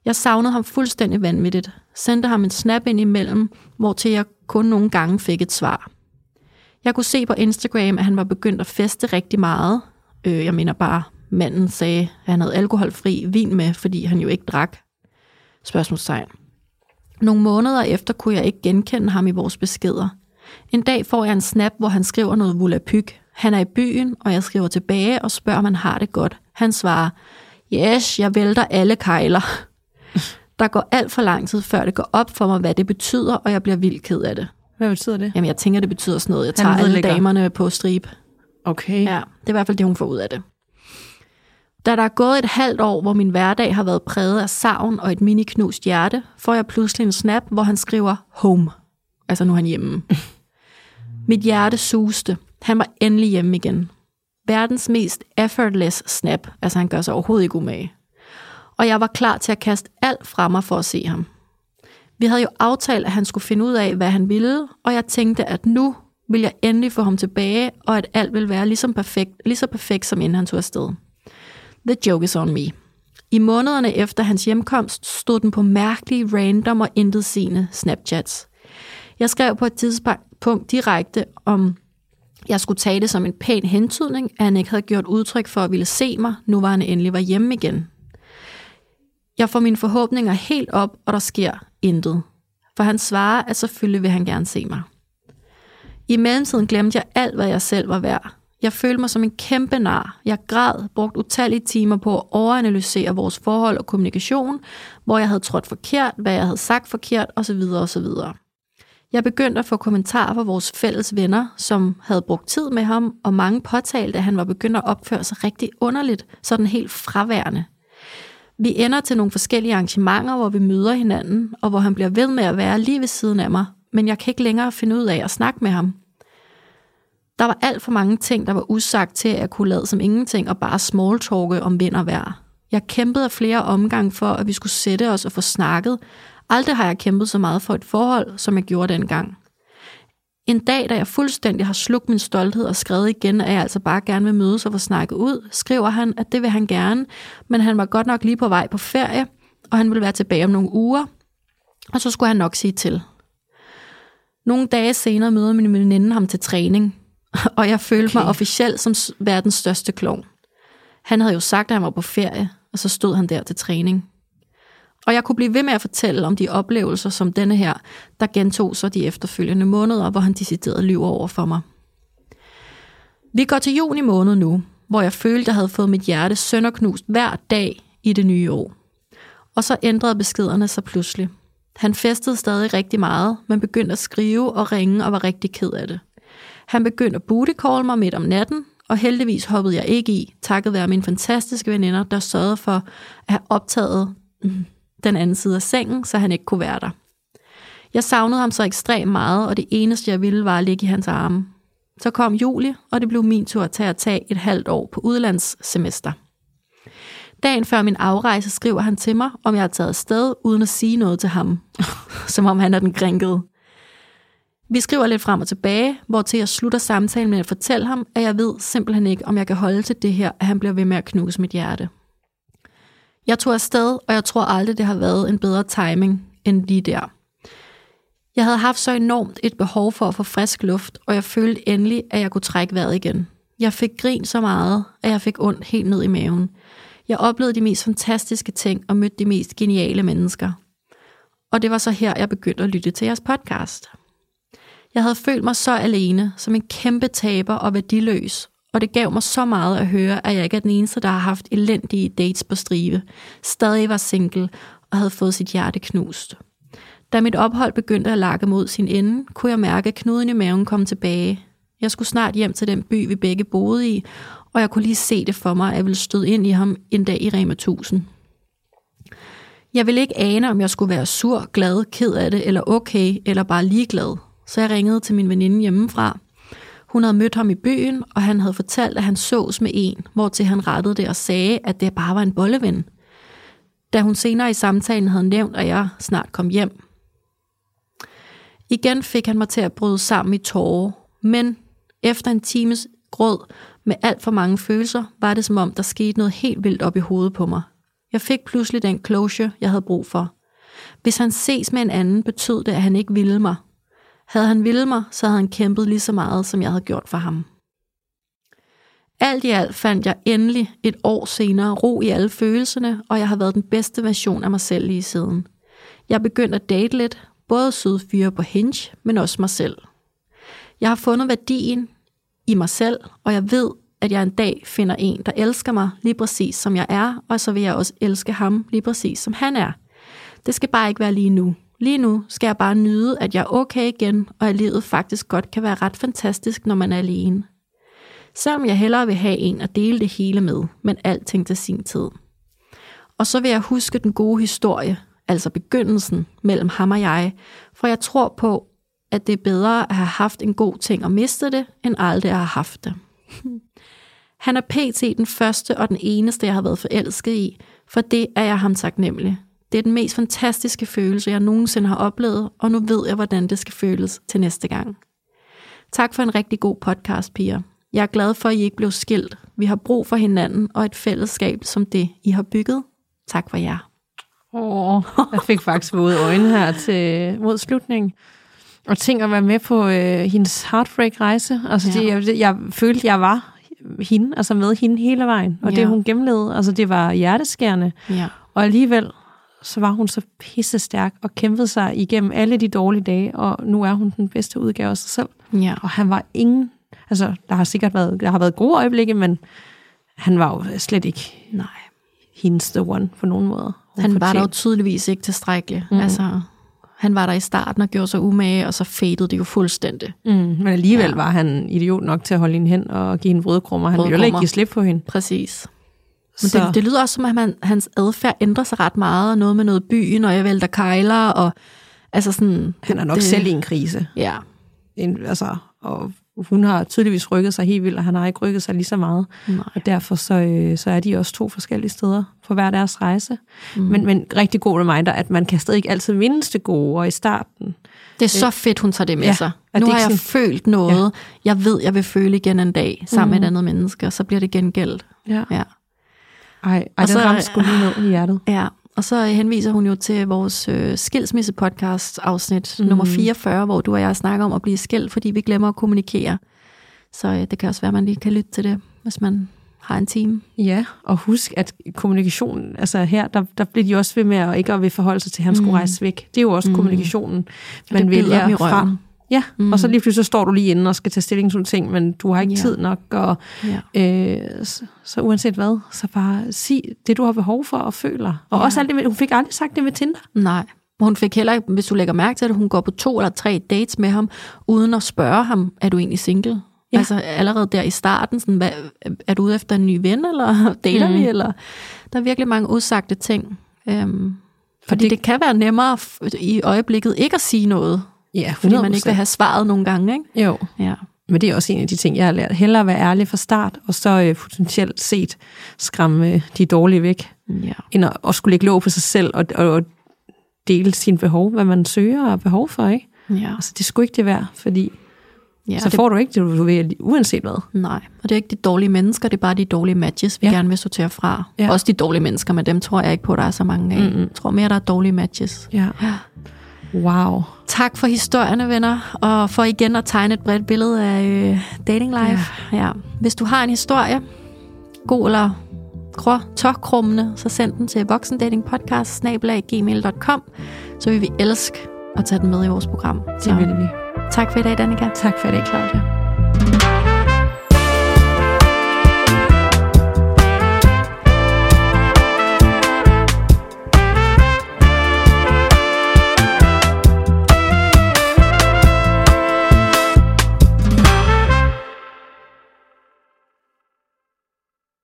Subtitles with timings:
[0.06, 4.66] Jeg savnede ham fuldstændig vanvittigt, sendte ham en snap ind imellem, hvor til jeg kun
[4.66, 5.92] nogle gange fik et svar.
[6.84, 9.82] Jeg kunne se på Instagram, at han var begyndt at feste rigtig meget.
[10.28, 14.28] Øh, jeg mener bare Manden sagde, at han havde alkoholfri vin med, fordi han jo
[14.28, 14.78] ikke drak.
[15.66, 16.26] Spørgsmålstegn.
[17.22, 20.10] Nogle måneder efter kunne jeg ikke genkende ham i vores beskeder.
[20.72, 23.22] En dag får jeg en snap, hvor han skriver noget volapyk.
[23.34, 26.38] Han er i byen, og jeg skriver tilbage og spørger, om han har det godt.
[26.54, 27.10] Han svarer,
[27.74, 29.42] yes, jeg vælter alle kejler.
[30.60, 33.36] Der går alt for lang tid, før det går op for mig, hvad det betyder,
[33.36, 34.48] og jeg bliver vildt ked af det.
[34.78, 35.32] Hvad betyder det?
[35.36, 36.46] Jamen, jeg tænker, det betyder sådan noget.
[36.46, 38.08] Jeg tager alle damerne på strip.
[38.66, 39.04] Okay.
[39.06, 40.42] Ja, det er i hvert fald det, hun får ud af det.
[41.86, 45.00] Da der er gået et halvt år, hvor min hverdag har været præget af savn
[45.00, 48.72] og et mini-knust hjerte, får jeg pludselig en snap, hvor han skriver home.
[49.30, 50.02] Altså nu er han hjemme.
[51.28, 52.38] Mit hjerte suste.
[52.62, 53.92] Han var endelig hjemme igen.
[54.48, 56.48] Verdens mest effortless snap.
[56.62, 57.94] Altså han gør sig overhovedet ikke umage.
[58.78, 61.26] Og jeg var klar til at kaste alt fra mig for at se ham.
[62.18, 65.06] Vi havde jo aftalt, at han skulle finde ud af, hvad han ville, og jeg
[65.06, 65.96] tænkte, at nu
[66.30, 69.56] vil jeg endelig få ham tilbage, og at alt vil være lige så perfekt, lige
[69.56, 70.90] så perfekt som inden han tog afsted.
[71.88, 72.72] The joke is on me.
[73.32, 78.48] I månederne efter hans hjemkomst stod den på mærkelige, random og intetsigende Snapchats.
[79.20, 81.78] Jeg skrev på et tidspunkt direkte om,
[82.50, 85.62] jeg skulle tage det som en pæn hentydning, at han ikke havde gjort udtryk for
[85.62, 87.88] at ville se mig, nu var han endelig var hjemme igen.
[89.38, 92.22] Jeg får mine forhåbninger helt op, og der sker intet.
[92.78, 94.82] For han svarer, at selvfølgelig vil han gerne se mig.
[96.08, 98.39] I mellemtiden glemte jeg alt, hvad jeg selv var værd.
[98.62, 100.20] Jeg følte mig som en kæmpe nar.
[100.26, 104.60] Jeg græd, brugt utallige timer på at overanalysere vores forhold og kommunikation,
[105.06, 107.62] hvor jeg havde trådt forkert, hvad jeg havde sagt forkert osv.
[107.74, 108.06] osv.
[109.12, 113.14] Jeg begyndte at få kommentarer fra vores fælles venner, som havde brugt tid med ham,
[113.24, 117.64] og mange påtalte, at han var begyndt at opføre sig rigtig underligt, sådan helt fraværende.
[118.60, 122.28] Vi ender til nogle forskellige arrangementer, hvor vi møder hinanden, og hvor han bliver ved
[122.28, 125.06] med at være lige ved siden af mig, men jeg kan ikke længere finde ud
[125.06, 125.94] af at snakke med ham.
[127.40, 130.00] Der var alt for mange ting, der var usagt til, at jeg kunne lade som
[130.00, 132.44] ingenting og bare smalltalke om vind og vejr.
[132.72, 135.98] Jeg kæmpede af flere omgange for, at vi skulle sætte os og få snakket.
[136.50, 139.38] Aldrig har jeg kæmpet så meget for et forhold, som jeg gjorde dengang.
[140.48, 143.80] En dag, da jeg fuldstændig har slugt min stolthed og skrevet igen, at jeg altså
[143.80, 147.06] bare gerne vil mødes og få snakket ud, skriver han, at det vil han gerne,
[147.48, 149.28] men han var godt nok lige på vej på ferie,
[149.72, 151.06] og han ville være tilbage om nogle uger,
[151.94, 153.02] og så skulle han nok sige til.
[154.46, 156.99] Nogle dage senere møder min veninde ham til træning,
[157.58, 158.20] og jeg følte okay.
[158.20, 160.26] mig officielt som verdens største klovn.
[161.04, 163.56] Han havde jo sagt, at han var på ferie, og så stod han der til
[163.56, 164.10] træning.
[165.08, 167.74] Og jeg kunne blive ved med at fortælle om de oplevelser som denne her,
[168.20, 171.62] der gentog sig de efterfølgende måneder, hvor han decideret lyver over for mig.
[173.34, 176.36] Vi går til juni måned nu, hvor jeg følte, at jeg havde fået mit hjerte
[176.36, 178.74] sønderknust hver dag i det nye år.
[179.56, 181.30] Og så ændrede beskederne sig pludselig.
[181.76, 185.72] Han festede stadig rigtig meget, men begyndte at skrive og ringe og var rigtig ked
[185.72, 186.00] af det.
[186.70, 190.34] Han begyndte at booty call mig midt om natten, og heldigvis hoppede jeg ikke i,
[190.42, 192.82] takket være mine fantastiske veninder, der sørgede for at
[193.30, 194.66] have optaget mm,
[195.04, 196.90] den anden side af sengen, så han ikke kunne være der.
[197.94, 200.88] Jeg savnede ham så ekstremt meget, og det eneste jeg ville var at ligge i
[200.88, 201.46] hans arme.
[202.02, 205.02] Så kom juli, og det blev min tur til at tage et halvt år på
[205.04, 206.12] udlandssemester.
[207.44, 210.70] Dagen før min afrejse skriver han til mig, om jeg har taget afsted, uden at
[210.70, 211.60] sige noget til ham.
[212.28, 213.42] Som om han er den grænkede.
[214.72, 218.08] Vi skriver lidt frem og tilbage, hvor til jeg slutter samtalen med at fortælle ham,
[218.16, 220.74] at jeg ved simpelthen ikke, om jeg kan holde til det her, at han bliver
[220.74, 221.90] ved med at knuse mit hjerte.
[223.28, 226.82] Jeg tog afsted, og jeg tror aldrig, det har været en bedre timing end lige
[226.82, 227.12] der.
[228.36, 231.70] Jeg havde haft så enormt et behov for at få frisk luft, og jeg følte
[231.70, 233.28] endelig, at jeg kunne trække vejret igen.
[233.60, 236.50] Jeg fik grin så meget, at jeg fik ondt helt ned i maven.
[237.08, 240.52] Jeg oplevede de mest fantastiske ting og mødte de mest geniale mennesker.
[241.52, 243.90] Og det var så her, jeg begyndte at lytte til jeres podcast.
[244.96, 249.12] Jeg havde følt mig så alene, som en kæmpe taber og værdiløs, og det gav
[249.12, 252.10] mig så meget at høre, at jeg ikke er den eneste, der har haft elendige
[252.10, 253.02] dates på strive,
[253.44, 254.50] stadig var single
[254.92, 256.38] og havde fået sit hjerte knust.
[257.14, 260.34] Da mit ophold begyndte at lakke mod sin ende, kunne jeg mærke, at knuden i
[260.34, 261.46] maven kom tilbage.
[261.82, 264.04] Jeg skulle snart hjem til den by, vi begge boede i,
[264.54, 266.78] og jeg kunne lige se det for mig, at jeg ville støde ind i ham
[266.92, 268.02] en dag i Rema 1000.
[269.74, 273.18] Jeg ville ikke ane, om jeg skulle være sur, glad, ked af det, eller okay,
[273.26, 274.29] eller bare ligeglad.
[274.50, 276.20] Så jeg ringede til min veninde hjemmefra.
[276.88, 280.08] Hun havde mødt ham i byen, og han havde fortalt, at han sås med en,
[280.14, 282.86] hvortil han rettede det og sagde, at det bare var en bolleven.
[283.94, 286.84] Da hun senere i samtalen havde nævnt, at jeg snart kom hjem.
[288.70, 290.92] Igen fik han mig til at bryde sammen i tårer,
[291.22, 291.58] men
[292.04, 293.54] efter en times gråd
[293.86, 296.96] med alt for mange følelser, var det som om, der skete noget helt vildt op
[296.96, 297.62] i hovedet på mig.
[298.14, 300.34] Jeg fik pludselig den closure, jeg havde brug for.
[301.04, 303.56] Hvis han ses med en anden, betød det, at han ikke ville mig.
[304.30, 307.10] Havde han ville mig, så havde han kæmpet lige så meget, som jeg havde gjort
[307.10, 307.46] for ham.
[309.20, 313.28] Alt i alt fandt jeg endelig et år senere ro i alle følelserne, og jeg
[313.28, 315.48] har været den bedste version af mig selv lige siden.
[316.10, 319.78] Jeg begyndte at date lidt, både søde fyre på Hinge, men også mig selv.
[320.82, 321.90] Jeg har fundet værdien
[322.48, 323.72] i mig selv, og jeg ved,
[324.02, 327.40] at jeg en dag finder en, der elsker mig lige præcis som jeg er, og
[327.40, 329.72] så vil jeg også elske ham lige præcis som han er.
[330.46, 331.56] Det skal bare ikke være lige nu.
[331.80, 335.28] Lige nu skal jeg bare nyde, at jeg er okay igen, og at livet faktisk
[335.28, 337.44] godt kan være ret fantastisk, når man er alene.
[338.36, 341.84] Selvom jeg hellere vil have en at dele det hele med, men alting til sin
[341.84, 342.08] tid.
[343.18, 347.34] Og så vil jeg huske den gode historie, altså begyndelsen mellem ham og jeg,
[347.74, 348.66] for jeg tror på,
[349.12, 352.32] at det er bedre at have haft en god ting og miste det, end aldrig
[352.32, 352.94] at have haft det.
[354.40, 355.18] Han er pt.
[355.18, 358.76] den første og den eneste, jeg har været forelsket i, for det er jeg ham
[358.76, 359.38] taknemmelig.
[359.72, 363.48] Det er den mest fantastiske følelse, jeg nogensinde har oplevet, og nu ved jeg, hvordan
[363.48, 364.98] det skal føles til næste gang.
[365.92, 367.62] Tak for en rigtig god podcast, piger.
[367.94, 369.38] Jeg er glad for, at I ikke blev skilt.
[369.58, 372.84] Vi har brug for hinanden og et fællesskab som det, I har bygget.
[373.28, 373.90] Tak for jer.
[374.54, 375.04] Åh,
[375.34, 378.12] jeg fik faktisk våde øjne her til, mod slutningen.
[378.88, 381.62] Og tænk at være med på øh, hendes heartbreak-rejse.
[381.70, 382.00] Altså, Ja.
[382.16, 383.58] det, jeg, jeg følte, jeg var
[384.02, 385.60] hende, altså med hende hele vejen.
[385.62, 385.80] Og Ja.
[385.80, 387.92] det, hun gennemlevede, altså det var hjerteskærende.
[388.10, 388.28] Ja.
[388.54, 389.12] Og alligevel,
[389.62, 393.66] så var hun så pisse stærk og kæmpede sig igennem alle de dårlige dage, og
[393.66, 395.30] nu er hun den bedste udgave af sig selv.
[395.62, 395.76] Ja.
[395.82, 396.72] Og han var ingen,
[397.10, 399.40] altså der har sikkert været, der har været gode øjeblikke, men
[400.18, 401.66] han var jo slet ikke Nej.
[402.36, 403.74] hendes the one på nogen måde.
[403.96, 405.86] Hun Han var der jo tydeligvis ikke tilstrækkelig.
[405.92, 405.98] Mm.
[406.00, 406.42] Altså,
[406.98, 410.14] han var der i starten og gjorde sig umage, og så fadede det jo fuldstændig.
[410.26, 411.16] Mm, men alligevel Ja.
[411.16, 413.90] var han idiot nok til at holde hende hen og give hende brødkrummer.
[413.90, 415.02] Han ville jo ikke give slip på hende.
[415.08, 415.68] Præcis.
[416.42, 419.32] Men Så, det, det lyder også som, at man, hans adfærd ændrer sig ret meget,
[419.32, 421.52] og noget med noget byen, og jeg vælter kejler, og
[422.14, 422.74] altså sådan...
[422.84, 424.08] han er nok det, selv i en krise.
[424.16, 424.34] Ja,
[424.96, 428.64] En, altså, og hun har tydeligvis rykket sig helt vildt, og han har ikke rykket
[428.64, 429.26] sig lige så meget.
[429.48, 429.64] nej.
[429.76, 433.38] Og derfor så, øh, så er de også to forskellige steder på hver deres rejse.
[433.76, 433.82] Mm.
[433.82, 437.08] Men, men rigtig god reminder, at man kan stadig ikke altid mindes det gode, og
[437.08, 437.76] i starten.
[438.20, 439.52] Det er så fedt, hun tager det med Ja, sig.
[439.80, 441.12] Nu har jeg sådan- følt noget,
[441.46, 441.50] ja.
[441.50, 443.30] jeg ved, jeg vil føle igen en dag, sammen mm.
[443.30, 445.06] med et andet menneske, og så bliver det gengældt.
[445.28, 445.44] Ja.
[445.52, 445.64] Ja.
[446.64, 448.40] Ej, ej Og den så- ramte sgu lige ned i hjertet.
[448.48, 452.86] Ja, og så henviser hun jo til vores øh, skilsmisse-podcast afsnit mm.
[452.86, 455.76] nummer 44, hvor du og jeg snakker om at blive skilt, fordi vi glemmer at
[455.76, 456.38] kommunikere.
[457.14, 459.50] Så øh, det kan også være, at man lige kan lytte til det, hvis man
[459.80, 460.42] har en time.
[460.58, 464.58] Ja, og husk, at kommunikationen, altså her, der, der bliver de også ved med at
[464.58, 466.28] ikke at vil forholde sig til, at han skulle rejse væk.
[466.36, 466.76] Det er jo også mm.
[466.76, 467.48] kommunikationen,
[467.92, 468.96] man det bider vælger fra.
[469.32, 469.74] Ja, mm.
[469.74, 471.66] og så lige pludselig så står du lige inde og skal tage stilling til nogle
[471.66, 472.60] ting, men du har ikke Ja.
[472.60, 473.36] tid nok, og
[473.96, 474.02] Ja.
[474.36, 478.34] øh, så, så uanset hvad, så bare sig det, du har behov for og føler.
[478.50, 478.64] Og Ja.
[478.66, 480.20] også alt det, hun fik aldrig sagt det med Tinder.
[480.36, 480.66] Nej.
[481.00, 483.30] Hun fik heller ikke, hvis du lægger mærke til det, hun går på to eller
[483.30, 484.30] tre dates med ham,
[484.68, 486.62] uden at spørge ham, er du egentlig single?
[486.94, 486.98] Ja.
[486.98, 488.70] Altså allerede der i starten, sådan, hvad,
[489.28, 491.14] er du ude efter en ny ven, eller dater mm.
[491.14, 491.28] vi?
[491.28, 491.52] Eller?
[492.14, 493.60] Der er virkelig mange udsagte ting.
[493.90, 494.34] Øhm,
[494.90, 495.98] fordi det, det- kan være nemmere
[496.40, 498.02] i øjeblikket ikke at sige noget,
[498.34, 500.14] Ja, fordi man ikke vil have svaret nogle gange.
[500.14, 500.46] Ikke?
[500.46, 500.94] Jo, Ja.
[501.30, 502.52] men det er også en af de ting, jeg har lært.
[502.56, 505.38] Hellere være ærlig fra start, og så øh, potentielt set
[505.78, 507.72] skræmme øh, de dårlige væk, Ja.
[507.92, 509.82] end at, at skulle lægge låg på sig selv og, og, og
[510.68, 513.08] dele sine behov, hvad man søger og behov for, ikke?
[513.30, 513.54] ja.
[513.56, 514.92] Altså, det skulle ikke det være, fordi
[515.68, 517.62] ja ja, så det, får du ikke det, du vil, uanset hvad.
[517.74, 520.48] Nej, og det er ikke de dårlige mennesker, det er bare de dårlige matches, vi
[520.48, 520.52] ja.
[520.52, 520.58] Ja.
[520.58, 521.44] gerne vil sortere fra.
[521.60, 521.64] Ja.
[521.64, 521.72] Ja.
[521.72, 524.02] Også de dårlige mennesker, men dem tror jeg ikke på, der er så mange af.
[524.02, 524.20] Mm-hmm.
[524.20, 525.70] Jeg tror mere, der er dårlige matches.
[525.74, 525.88] Ja.
[526.94, 527.44] Wow.
[527.68, 532.12] Tak for historierne, venner, og for igen at tegne et bredt billede af øh, dating
[532.12, 532.54] life.
[532.72, 532.78] Ja.
[532.78, 532.92] Ja.
[533.22, 534.22] Hvis du har en historie,
[535.08, 535.50] god eller
[536.14, 539.24] grå, tørkrummende, så send den til voksendatingpodcast
[541.00, 541.78] så vil vi elske
[542.16, 543.22] at tage den med i vores program.
[543.36, 543.88] Det Så vil vi.
[544.32, 545.10] tak for i dag, Danika.
[545.16, 546.19] Tak for det, Claudia.